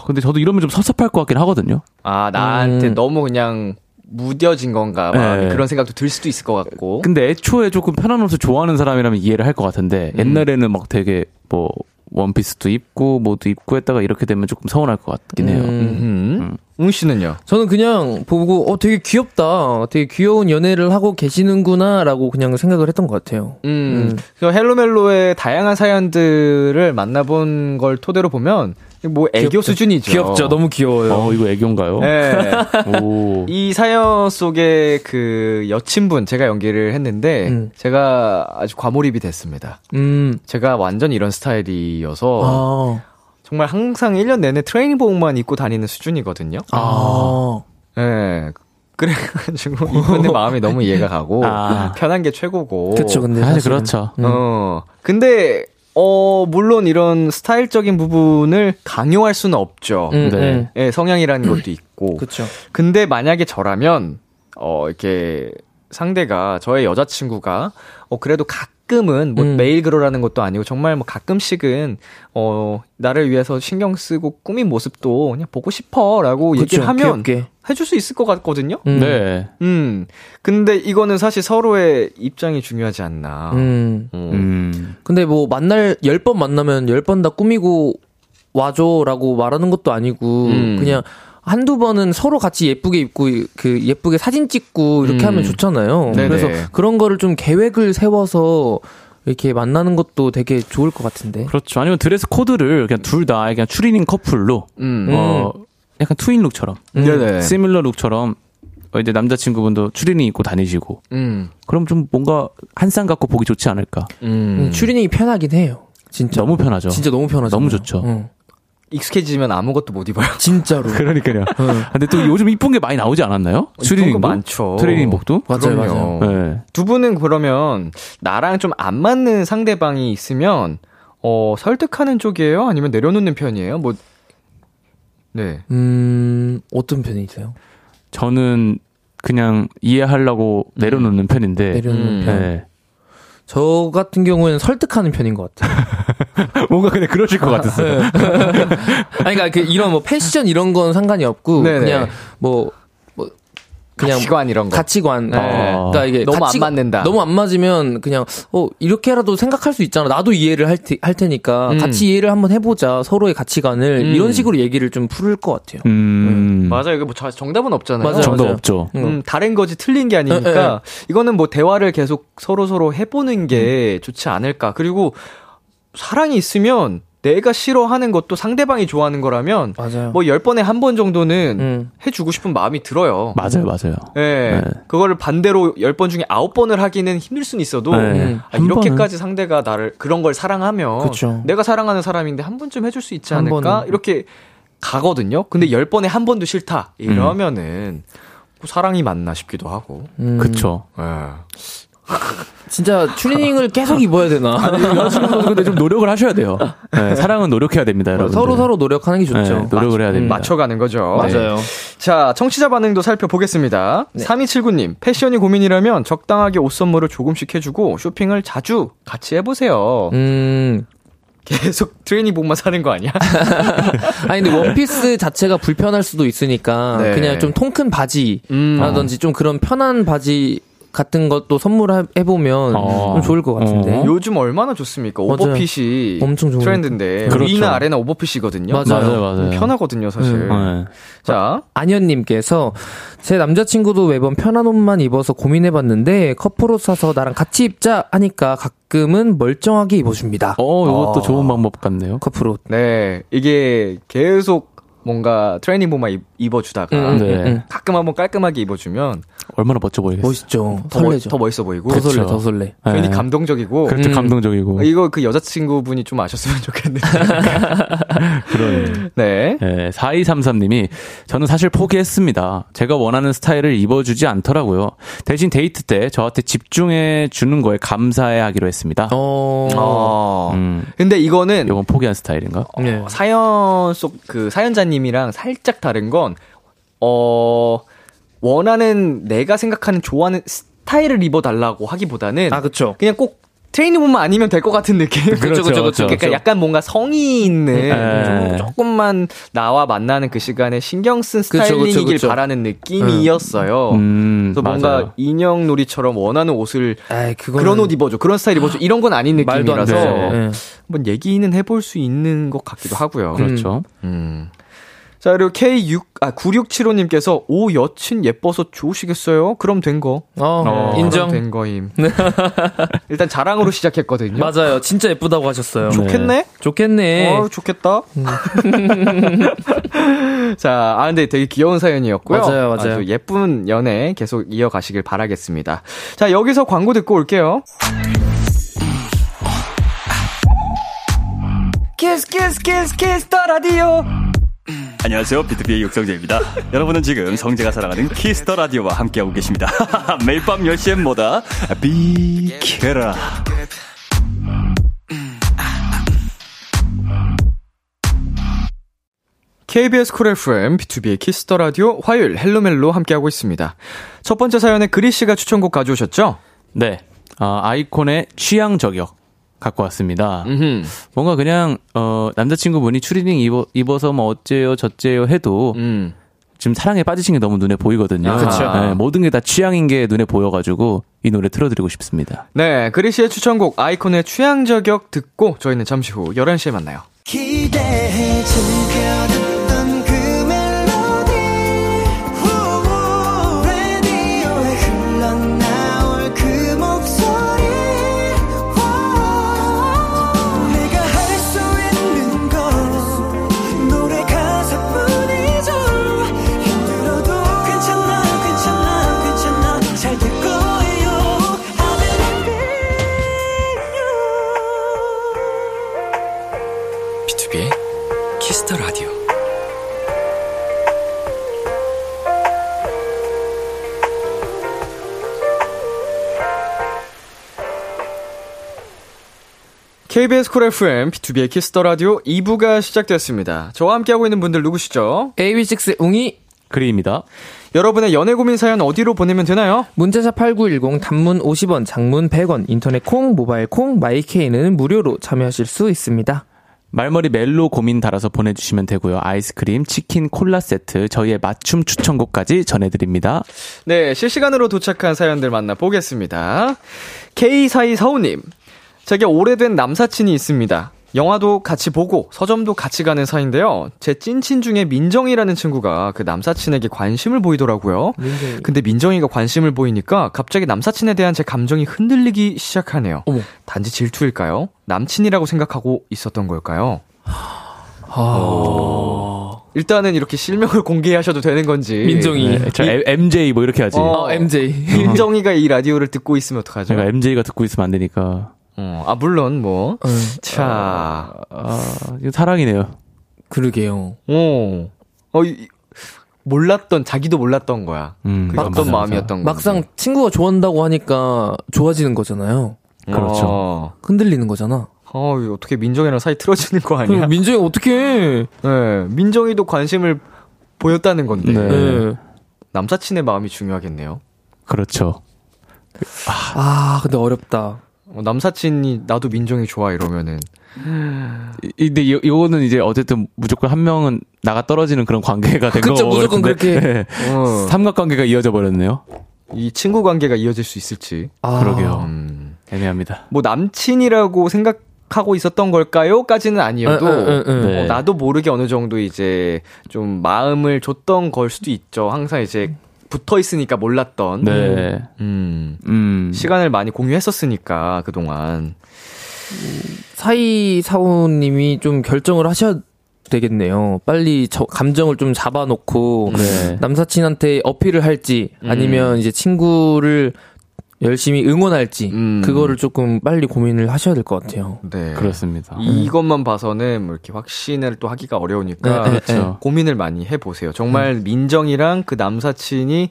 [0.07, 1.83] 근데 저도 이러면 좀 섭섭할 것 같긴 하거든요.
[2.03, 2.95] 아, 나한테 음.
[2.95, 3.75] 너무 그냥
[4.11, 5.11] 무뎌진 건가.
[5.37, 5.49] 네.
[5.49, 7.03] 그런 생각도 들 수도 있을 것 같고.
[7.03, 11.69] 근데 애초에 조금 편한 옷을 좋아하는 사람이라면 이해를 할 것 같은데 옛날에는 막 되게 뭐
[12.11, 15.63] 원피스도 입고 뭐도 입고 했다가 이렇게 되면 조금 서운할 것 같긴 해요.
[15.63, 15.69] 음.
[16.01, 16.57] 음.
[16.79, 17.37] 웅 씨는요?
[17.45, 19.87] 저는 그냥 보고, 어, 되게 귀엽다.
[19.91, 22.05] 되게 귀여운 연애를 하고 계시는구나.
[22.05, 23.57] 라고 그냥 생각을 했던 것 같아요.
[23.65, 24.17] 음.
[24.39, 29.63] 그래서 헬로멜로의 다양한 사연들을 만나본 걸 토대로 보면 뭐 애교 귀엽죠.
[29.73, 30.11] 수준이죠.
[30.11, 30.49] 귀엽죠.
[30.49, 31.13] 너무 귀여워요.
[31.15, 32.01] 어 이거 애교인가요?
[32.01, 32.53] 네.
[33.01, 33.47] 오.
[33.49, 37.71] 이 사연 속에 그 여친분 제가 연기를 했는데 음.
[37.77, 39.81] 제가 아주 과몰입이 됐습니다.
[39.95, 40.39] 음.
[40.47, 43.03] 제가 완전 이런 스타일이어서 아.
[43.45, 46.59] 정말 항상 1년 내내 트레이닝복만 입고 다니는 수준이거든요.
[46.73, 47.61] 아.
[47.97, 48.51] 네.
[48.97, 51.93] 그래가지고 이분의 마음이 너무 이해가 가고 아.
[51.97, 52.97] 편한 게 최고고.
[52.97, 53.41] 그쵸, 근데.
[53.41, 53.63] 사실.
[53.63, 54.11] 그렇죠.
[54.19, 54.25] 음.
[54.27, 54.83] 어.
[55.03, 55.65] 근데
[56.01, 60.11] 어 물론 이런 스타일적인 부분을 강요할 수는 없죠.
[60.13, 60.37] 음, 네.
[60.37, 60.69] 음.
[60.77, 62.17] 예, 성향이라는 것도 있고.
[62.19, 62.45] 그쵸.
[62.71, 64.21] 근데 만약에 저라면
[64.57, 65.51] 어 이렇게
[65.91, 67.73] 상대가 저의 여자친구가
[68.11, 68.45] 어 그래도
[68.89, 69.57] 가끔은 뭐 음.
[69.57, 71.99] 매일 그러라는 것도 아니고 정말 뭐 가끔씩은
[72.35, 77.47] 어 나를 위해서 신경 쓰고 꾸민 모습도 그냥 보고 싶어라고 그쵸, 얘기를 하면 귀엽게.
[77.69, 78.79] 해줄 수 있을 것 같거든요.
[78.87, 79.01] 음.
[79.01, 79.49] 네.
[79.61, 80.07] 음.
[80.41, 83.51] 근데 이거는 사실 서로의 입장이 중요하지 않나.
[83.53, 84.09] 음.
[84.15, 84.31] 음.
[84.33, 84.97] 음.
[85.05, 87.95] 근데 뭐 만날 10번 만나면 10번 다 꾸미고
[88.55, 90.77] 와줘라고 말하는 것도 아니고 음.
[90.79, 91.03] 그냥
[91.49, 95.29] 한두 번은 서로 같이 예쁘게 입고 그 예쁘게 사진 찍고 이렇게 음.
[95.29, 96.13] 하면 좋잖아요.
[96.15, 96.29] 네네.
[96.29, 98.79] 그래서 그런 거를 좀 계획을 세워서
[99.27, 101.45] 이렇게 만나는 것도 되게 좋을 것 같은데.
[101.47, 101.81] 그렇죠.
[101.81, 105.09] 아니면 드레스 코드를 그냥 둘 다 그냥 추리닝 커플로 음.
[105.11, 105.53] 어
[106.01, 107.43] 약간 twin look처럼 네네.
[107.43, 108.37] similar look처럼
[108.93, 111.51] 어, 이제 남자친구분도 추리닝 입고 다니시고 음.
[111.67, 114.07] 그럼 좀 뭔가 한 쌍 갖고 보기 좋지 않을까.
[114.23, 114.29] 음.
[114.69, 115.89] 음, 추리닝이 편하긴 해요.
[116.11, 116.41] 진짜.
[116.41, 116.89] 너무 편하죠.
[116.89, 117.55] 진짜 너무 편하죠.
[117.55, 118.03] 너무 좋죠.
[118.91, 120.27] 익숙해지면 아무것도 못 입어요.
[120.39, 120.85] 진짜로.
[120.91, 121.45] 그러니까요.
[121.93, 123.69] 근데 또 요즘 이쁜 게 많이 나오지 않았나요?
[124.13, 124.77] 거 많죠.
[124.81, 125.43] 트레이닝복도?
[125.49, 125.77] 맞아요.
[125.77, 126.19] 맞아요.
[126.23, 126.61] 네.
[126.73, 130.79] 두 분은 그러면 나랑 좀 안 맞는 상대방이 있으면
[131.23, 132.67] 어 설득하는 쪽이에요?
[132.69, 133.79] 아니면 내려놓는 편이에요?
[133.79, 133.95] 뭐
[135.33, 135.61] 네.
[135.71, 137.55] 음, 어떤 편이세요?
[138.11, 138.79] 저는
[139.23, 141.73] 그냥 이해하려고 내려놓는 편인데.
[141.73, 142.23] 내려놓는 음.
[142.25, 142.41] 편.
[142.41, 142.65] 네.
[143.49, 145.87] 저 같은 경우에는 설득하는 편인 것 같아요.
[146.69, 148.03] 뭔가 그냥 그러실 것 같았어요.
[149.25, 151.81] 아니, 그러니까 그 이런 뭐 패션 이런 건 상관이 없고 네네.
[151.81, 152.09] 그냥
[152.39, 152.73] 뭐, 뭐
[153.99, 154.77] 그냥 가치관 이런 거.
[154.77, 155.31] 가치관.
[155.31, 155.37] 네.
[155.39, 157.03] 그러니까 이게 너무 안 가치가- 맞는다.
[157.03, 160.09] 너무 안 맞으면 그냥 어 이렇게라도 생각할 수 있잖아.
[160.09, 161.79] 나도 이해를 할, 테, 할 테니까 음.
[161.79, 163.03] 같이 이해를 한번 해보자.
[163.03, 164.15] 서로의 가치관을 음.
[164.15, 165.83] 이런 식으로 얘기를 좀 풀을 것 같아요.
[165.87, 166.69] 음.
[166.71, 166.93] 맞아요.
[166.95, 168.09] 이거 뭐 저- 정답은 없잖아요.
[168.09, 168.55] 맞아요, 정답 맞아요.
[168.55, 168.91] 없죠.
[168.97, 170.81] 음, 다른 거지 틀린 게 에, 아니니까
[171.11, 174.73] 이거는 뭐 대화를 계속 서로 서로 해보는 게 좋지 않을까.
[174.75, 175.15] 그리고
[175.95, 180.11] 사랑이 있으면 내가 싫어하는 것도 상대방이 좋아하는 거라면 맞아요.
[180.13, 181.91] 뭐열 번에 한 번 정도는 음.
[182.07, 183.35] 해 주고 싶은 마음이 들어요.
[183.37, 183.97] 맞아요, 맞아요.
[184.17, 184.61] 예.
[184.63, 184.63] 네.
[184.87, 187.99] 그거를 반대로 열번 중에 아홉 번을 하기는 힘들 수는 있어도 네.
[187.99, 188.41] 음.
[188.45, 191.43] 아, 한 이렇게까지 상대가 나를 그런 걸 사랑하면 그쵸.
[191.45, 193.89] 내가 사랑하는 사람인데 한 번쯤 해줄 수 있지 한 않을까 번은.
[193.89, 194.25] 이렇게
[194.81, 195.43] 가거든요.
[195.45, 198.05] 근데 열 번에 한 번도 싫다 이러면은
[198.61, 200.05] 뭐 사랑이 맞나 싶기도 하고.
[200.21, 200.39] 음.
[200.39, 200.85] 그쵸.
[201.01, 201.03] 예.
[202.69, 204.51] 진짜 추리닝을 계속 입어야 되나?
[204.55, 206.59] 여자친구도 근데 좀 노력을 하셔야 돼요.
[206.93, 208.31] 네, 사랑은 노력해야 됩니다, 여러분.
[208.33, 209.41] 서로 서로 노력하는 게 좋죠.
[209.41, 210.35] 네, 노력을 해야 됩니다.
[210.35, 211.17] 맞춰가는 거죠.
[211.17, 211.57] 맞아요.
[211.97, 214.07] 자, 청취자 반응도 살펴보겠습니다.
[214.13, 214.25] 네.
[214.25, 220.11] 3279님, 패션이 고민이라면 적당하게 옷 선물을 조금씩 해주고 쇼핑을 자주 같이 해보세요.
[220.13, 220.85] 음.
[221.47, 223.11] 계속 트레이닝복만 사는 거 아니야?
[224.29, 227.15] 아니 근데 원피스 자체가 불편할 수도 있으니까 네.
[227.15, 228.77] 그냥 좀 통 큰 바지 음.
[228.79, 230.61] 라든지 좀 그런 편한 바지
[230.99, 233.13] 같은 것도 선물해 보면 어.
[233.15, 233.99] 좀 좋을 것 같은데.
[233.99, 234.03] 어.
[234.07, 235.23] 요즘 얼마나 좋습니까?
[235.23, 237.55] 오버핏이 엄청 좋은 트렌드인데 그렇죠.
[237.55, 238.73] 위나 아래나 오버핏이거든요.
[238.75, 239.07] 맞아요.
[239.07, 239.51] 맞아요, 맞아요.
[239.51, 240.49] 편하거든요, 사실.
[240.49, 240.85] 네.
[241.23, 242.73] 자, 안현님께서
[243.23, 249.99] 제 남자친구도 매번 편한 옷만 입어서 고민해봤는데 커플옷 사서 나랑 같이 입자 하니까 가끔은 멀쩡하게
[249.99, 250.57] 입어줍니다.
[250.59, 251.23] 어, 이것도 어.
[251.23, 252.19] 좋은 방법 같네요.
[252.19, 252.63] 커플옷.
[252.69, 257.35] 네 이게 계속 뭔가 트레이닝복만 입- 입어주다가 음, 네.
[257.37, 257.63] 음, 음.
[257.69, 259.23] 가끔 한번 깔끔하게 입어주면
[259.57, 260.27] 얼마나 멋져 보이겠어요.
[260.29, 260.83] 멋있죠.
[260.91, 261.31] 더, 멋, 설레죠.
[261.31, 262.31] 더 멋있어 보이고 더 설레, 그렇죠.
[262.31, 262.75] 더 설레.
[262.85, 263.09] 괜히 네.
[263.11, 264.11] 감동적이고 그렇죠.
[264.11, 264.15] 음.
[264.15, 264.83] 감동적이고.
[264.83, 267.01] 이거 그 여자친구분이 좀 아셨으면 좋겠는데.
[268.49, 269.11] 그러네.
[269.17, 269.59] 네.
[269.61, 270.89] 네, 4233님이
[271.27, 272.67] 저는 사실 포기했습니다.
[272.73, 274.91] 제가 원하는 스타일을 입어주지 않더라고요.
[275.25, 279.09] 대신 데이트 때 저한테 집중해 주는 거에 감사해 하기로 했습니다.
[279.13, 279.69] 어.
[279.75, 280.53] 어.
[280.55, 282.67] 음, 근데 이거는 이건 포기한 스타일인가?
[282.79, 283.05] 네.
[283.09, 286.35] 사연 속 그 사연자님이랑 살짝 다른 건,
[287.01, 287.81] 어,
[288.41, 292.95] 원하는 내가 생각하는 좋아하는 스타일을 입어달라고 하기보다는 아, 그쵸.
[292.99, 293.39] 그냥 꼭
[293.71, 295.23] 트레이닝복만 아니면 될 것 같은 느낌.
[295.37, 296.07] 그렇죠, 그렇죠, 그렇죠.
[296.07, 298.25] 그러니까 약간 뭔가 성의 있는 네.
[298.25, 302.29] 좀 조금만 나와 만나는 그 시간에 신경 쓴 그쵸, 그쵸, 스타일링이길 그쵸.
[302.29, 303.91] 바라는 느낌이었어요.
[303.93, 305.13] 음, 그래서 뭔가 맞아요.
[305.19, 309.95] 인형놀이처럼 원하는 옷을 에이, 그거는 그런 옷 입어줘, 그런 스타일 입어줘 이런 건 아닌 느낌이라서.
[309.97, 310.51] 예.
[310.91, 313.35] 한번 얘기는 해볼 수 있는 것 같기도 하고요.
[313.35, 313.83] 그렇죠.
[314.03, 314.49] 음.
[315.29, 319.57] 자, 그리고 K6, 아, 9675님께서, 오, 여친 예뻐서 좋으시겠어요?
[319.57, 320.23] 그럼 된 거.
[320.39, 321.29] 어, 어, 인정.
[321.29, 321.91] 그럼 된 거임.
[323.11, 324.39] 일단 자랑으로 시작했거든요.
[324.39, 324.81] 맞아요.
[324.81, 325.91] 진짜 예쁘다고 하셨어요.
[325.91, 326.47] 좋겠네?
[326.61, 327.37] 좋겠네.
[327.37, 328.01] 어, 좋겠다.
[328.17, 328.25] 음.
[330.57, 332.41] 자, 아, 근데 되게 귀여운 사연이었고요.
[332.41, 332.93] 맞아요, 맞아요.
[332.95, 335.83] 아주 예쁜 연애 계속 이어가시길 바라겠습니다.
[336.17, 337.65] 자, 여기서 광고 듣고 올게요.
[341.99, 344.28] Kiss, Kiss, Kiss, Kiss, the Radio.
[345.05, 345.45] 안녕하세요.
[345.45, 346.41] 비투비의 육성재입니다.
[346.73, 349.69] 여러분은 지금 성재가 사랑하는 키스 더 라디오와 함께하고 계십니다.
[350.27, 351.43] 매일 밤 10시엔 뭐다?
[351.81, 353.15] 비키라.
[359.69, 363.77] KBS 쿨 FM, 비투비의 키스 더 라디오 화요일 헬로멜로 함께하고 있습니다.
[364.23, 366.39] 첫 번째 사연에 그리 씨가 추천곡 가져오셨죠?
[366.73, 366.99] 네.
[367.39, 369.17] 아, 아이콘의 취향 저격
[369.61, 370.45] 갖고 왔습니다.
[370.47, 370.85] 음.
[371.15, 376.15] 뭔가 그냥 어 남자친구분이 추리닝 입어, 입어서 뭐 어째요 저째요 해도 음.
[376.59, 378.31] 지금 사랑에 빠지신 게 너무 눈에 보이거든요.
[378.33, 378.37] 아.
[378.37, 378.73] 그쵸.
[378.73, 382.49] 네, 모든 게 다 취향인 게 눈에 보여가지고 이 노래 틀어드리고 싶습니다.
[382.55, 387.01] 네, 그리 씨의 추천곡 아이콘의 취향 저격 듣고 저희는 잠시 후 11시에 만나요.
[387.25, 388.98] 기대해 즐
[430.19, 433.71] KBS 쿨 FM, 비투비의 키스 더 라디오 2부가 시작되었습니다.
[433.73, 435.33] 저와 함께하고 있는 분들 누구시죠?
[435.37, 437.23] AB6IX 웅이 그리입니다.
[437.77, 439.87] 여러분의 연애 고민 사연 어디로 보내면 되나요?
[439.95, 446.45] 문자샵 8910 단문 50원, 장문 100원, 인터넷 콩, 모바일 콩, 마이케이는 무료로 참여하실 수 있습니다.
[446.91, 449.21] 말머리 멜로 고민 달아서 보내주시면 되고요.
[449.23, 453.45] 아이스크림, 치킨, 콜라 세트, 저희의 맞춤 추천곡까지 전해드립니다.
[453.85, 456.75] 네, 실시간으로 도착한 사연들 만나보겠습니다.
[457.37, 458.43] K4245님,
[459.09, 460.93] 제게 오래된 남사친이 있습니다.
[461.15, 463.89] 영화도 같이 보고 서점도 같이 가는 사이인데요.
[464.01, 468.13] 제 찐친 중에 민정이라는 친구가 그 남사친에게 관심을 보이더라고요.
[468.63, 473.23] 근데 민정이가 관심을 보이니까 갑자기 남사친에 대한 제 감정이 흔들리기 시작하네요.
[473.25, 473.41] 어머.
[473.65, 474.69] 단지 질투일까요?
[474.85, 477.01] 남친이라고 생각하고 있었던 걸까요?
[478.11, 479.63] 어.
[479.73, 481.97] 일단은 이렇게 실명을 공개하셔도 되는 건지.
[481.97, 482.59] 민정이.
[482.59, 483.97] 네, 저 M- MJ 뭐 이렇게 하지.
[483.99, 484.03] 어.
[484.03, 484.69] 어, MJ.
[484.99, 486.89] 민정이가 이 라디오를 듣고 있으면 어떡하죠?
[486.89, 488.53] 제가 MJ가 듣고 있으면 안 되니까.
[488.81, 489.99] 어, 아, 물론, 뭐.
[490.05, 490.11] 응,
[490.41, 491.81] 자, 아,
[492.21, 492.89] 이거 사랑이네요.
[493.49, 494.17] 그러게요.
[494.29, 494.91] 어,
[495.33, 495.67] 어, 이-
[496.45, 498.15] 몰랐던, 자기도 몰랐던 거야.
[498.25, 498.91] 음, 그게 맞아, 어떤.
[498.93, 499.53] 마음이었던 거야.
[499.53, 502.77] 막상 친구가 좋아한다고 하니까 좋아지는 거잖아요.
[503.07, 503.47] 그렇죠.
[503.49, 504.87] 어, 흔들리는 거잖아.
[505.13, 507.27] 어, 이거 어떻게 민정이랑 사이 틀어지는 거 아니야?
[507.27, 508.47] 민정이 어떻게 해?
[508.63, 510.21] 네, 민정이도 관심을
[510.79, 511.53] 보였다는 건데.
[511.53, 511.69] 네.
[511.69, 512.15] 네.
[512.73, 514.21] 남사친의 마음이 중요하겠네요.
[514.67, 515.23] 그렇죠.
[516.55, 517.81] 아, 근데 어렵다.
[518.15, 520.39] 어, 남사친이 나도 민정이 좋아 이러면은.
[521.77, 526.09] 이- 근데 이, 이거는 이제 어쨌든 무조건 한 명은 나가 떨어지는 그런 관계가 된 그쵸,
[526.09, 526.81] 거 무조건 그렇게.
[526.81, 527.07] 네.
[527.33, 527.67] 어.
[527.69, 529.03] 삼각관계가 이어져 버렸네요.
[529.55, 531.31] 이 친구 관계가 이어질 수 있을지.
[531.43, 532.05] 아, 그러게요.
[532.07, 533.27] 음, 애매합니다.
[533.31, 534.81] 뭐 남친이라고 생각
[535.11, 537.67] 하고 있었던 걸까요?까지는 아니어도 응, 응, 응, 응.
[537.67, 537.85] 네.
[537.85, 542.11] 어, 나도 모르게 어느 정도 이제 좀 마음을 줬던 걸 수도 있죠.
[542.11, 542.75] 항상 이제
[543.09, 544.45] 붙어 있으니까 몰랐던.
[544.45, 545.03] 네.
[545.21, 545.79] 음.
[545.87, 546.31] 음.
[546.35, 548.75] 시간을 많이 공유했었으니까 그동안.
[550.15, 552.81] 사이 사우님이 좀 결정을 하셔야
[553.31, 554.01] 되겠네요.
[554.07, 556.77] 빨리 저 감정을 좀 잡아놓고 네.
[556.81, 560.33] 남사친한테 어필을 할지 아니면 이제 친구를
[561.01, 562.43] 열심히 응원할지 음.
[562.45, 564.79] 그거를 조금 빨리 고민을 하셔야 될 것 같아요.
[564.83, 565.15] 네.
[565.15, 565.77] 그렇습니다.
[565.81, 569.59] 이것만 봐서는 뭐 이렇게 확신을 또 하기가 어려우니까 네, 네, 그렇죠.
[569.61, 570.73] 고민을 많이 해보세요.
[570.73, 573.11] 정말 민정이랑 그 남사친이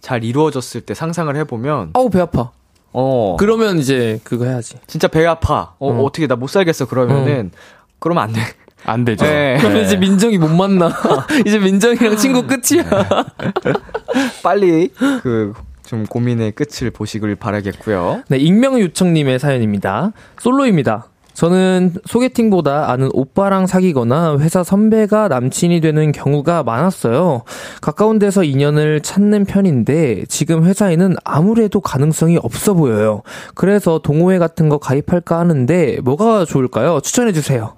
[0.00, 2.50] 잘 이루어졌을 때 상상을 해보면 아우 배 아파.
[2.92, 4.76] 어 그러면 이제 그거 해야지.
[4.86, 5.74] 진짜 배 아파.
[5.78, 6.02] 어, 어.
[6.04, 7.50] 어떻게 나 못 살겠어 그러면은
[7.98, 8.40] 그러면 안 돼.
[8.84, 9.24] 안 되죠.
[9.24, 9.56] 네.
[9.62, 10.90] 그러면 이제 민정이 못 만나.
[11.46, 12.84] 이제 민정이랑 친구 끝이야.
[14.42, 14.88] 빨리
[15.22, 15.54] 그
[15.92, 18.22] 좀 고민의 끝을 보시길 바라겠고요.
[18.28, 20.12] 네, 익명 요청님의 사연입니다.
[20.40, 21.08] 솔로입니다.
[21.34, 27.42] 저는 소개팅보다 아는 오빠랑 사귀거나 회사 선배가 남친이 되는 경우가 많았어요.
[27.82, 33.20] 가까운 데서 인연을 찾는 편인데 지금 회사에는 아무래도 가능성이 없어 보여요.
[33.54, 37.00] 그래서 동호회 같은 거 가입할까 하는데 뭐가 좋을까요?
[37.00, 37.74] 추천해 주세요.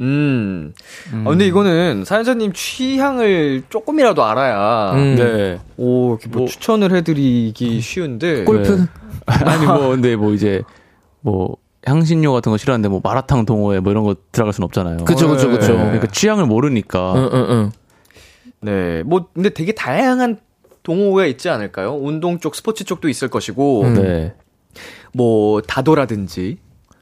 [0.00, 0.72] 음.
[1.24, 5.14] 아, 근데 이거는 사연자님 취향을 조금이라도 알아야 음.
[5.16, 5.60] 네.
[5.76, 8.86] 오 이렇게 뭐, 뭐- 추천을 해드리기 쉬운데 골프
[9.26, 10.62] 아니 뭐 근데 뭐 이제
[11.20, 15.04] 뭐 향신료 같은 거 싫어하는데 뭐 마라탕 동호회 뭐 이런 거 들어갈 순 없잖아요.
[15.04, 15.72] 그쵸 그쵸 그쵸.
[15.74, 15.78] 네.
[15.78, 17.72] 그러니까 취향을 모르니까 응, 응, 응.
[18.60, 20.38] 네, 뭐 근데 되게 다양한
[20.82, 21.94] 동호회 있지 않을까요?
[21.94, 23.94] 운동 쪽, 스포츠 쪽도 있을 것이고, 음.
[23.94, 24.34] 네.
[25.12, 26.58] 뭐 다도라든지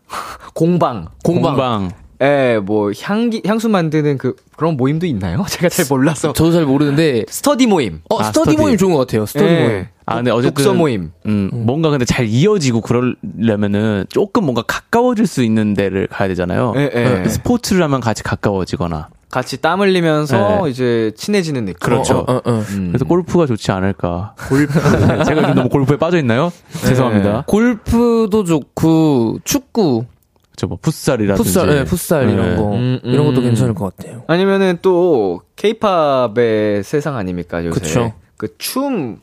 [0.54, 1.90] 공방, 공방.
[2.22, 5.44] 예, 뭐 향기 향수 만드는 그 그런 모임도 있나요?
[5.48, 8.56] 제가 잘 몰라서 저도 잘 모르는데 스터디 모임, 어 아, 스터디, 스터디.
[8.62, 9.26] 모임 좋은 것 같아요.
[9.26, 9.86] 스터디 예, 모임.
[10.06, 15.42] 아, 근데 어쨌든 독서 모임, 음, 뭔가 근데 잘 이어지고 그러려면은 조금 뭔가 가까워질 수
[15.42, 16.74] 있는 데를 가야 되잖아요.
[16.76, 17.04] 예, 예.
[17.24, 19.08] 어, 스포츠를 하면 같이 가까워지거나.
[19.30, 20.70] 같이 땀 흘리면서 네.
[20.70, 21.78] 이제 친해지는 느낌.
[21.80, 22.18] 그렇죠.
[22.28, 22.64] 어, 어, 어.
[22.68, 22.88] 음.
[22.88, 24.34] 그래서 골프가 좋지 않을까.
[24.48, 24.74] 골프.
[25.24, 26.52] 제가 요즘 너무 골프에 빠져 있나요?
[26.84, 27.44] 죄송합니다.
[27.46, 30.04] 골프도 좋고 축구,
[30.62, 31.42] 저뭐 풋살이라든지.
[31.42, 32.32] 풋살, 네, 풋살 네.
[32.34, 33.10] 이런 거 음, 음.
[33.10, 34.22] 이런 것도 괜찮을 것 같아요.
[34.28, 37.80] 아니면은 또 케이팝의 세상 아닙니까 요새?
[37.80, 38.12] 그쵸.
[38.36, 39.18] 그 춤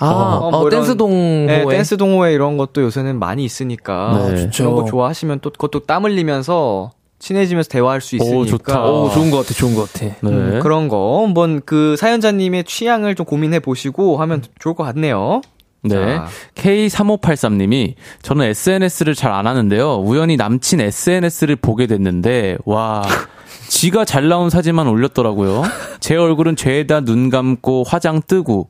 [0.00, 1.46] 아, 어, 어, 뭐 이런- 댄스 동호회.
[1.46, 4.36] 네, 댄스 동호회 이런 것도 요새는 많이 있으니까 네.
[4.36, 4.64] 좋죠.
[4.64, 6.90] 그런 거 좋아하시면 또 그것도 땀 흘리면서
[7.20, 8.84] 친해지면서 대화할 수 있으니까 오, 좋다.
[8.84, 10.06] 오, 좋은 것 같아, 좋은 것 같아.
[10.06, 10.16] 네.
[10.24, 15.40] 음, 그런 거 한번 그 사연자님의 취향을 좀 고민해 보시고 하면 좋을 것 같네요.
[15.84, 16.16] 네.
[16.16, 19.96] 자, K3583님이 저는 SNS를 잘 안 하는데요.
[19.96, 23.02] 우연히 남친 SNS를 보게 됐는데 와
[23.68, 25.64] 지가 잘 나온 사진만 올렸더라고요.
[26.00, 28.68] 제 얼굴은 죄다 눈 감고 화장 뜨고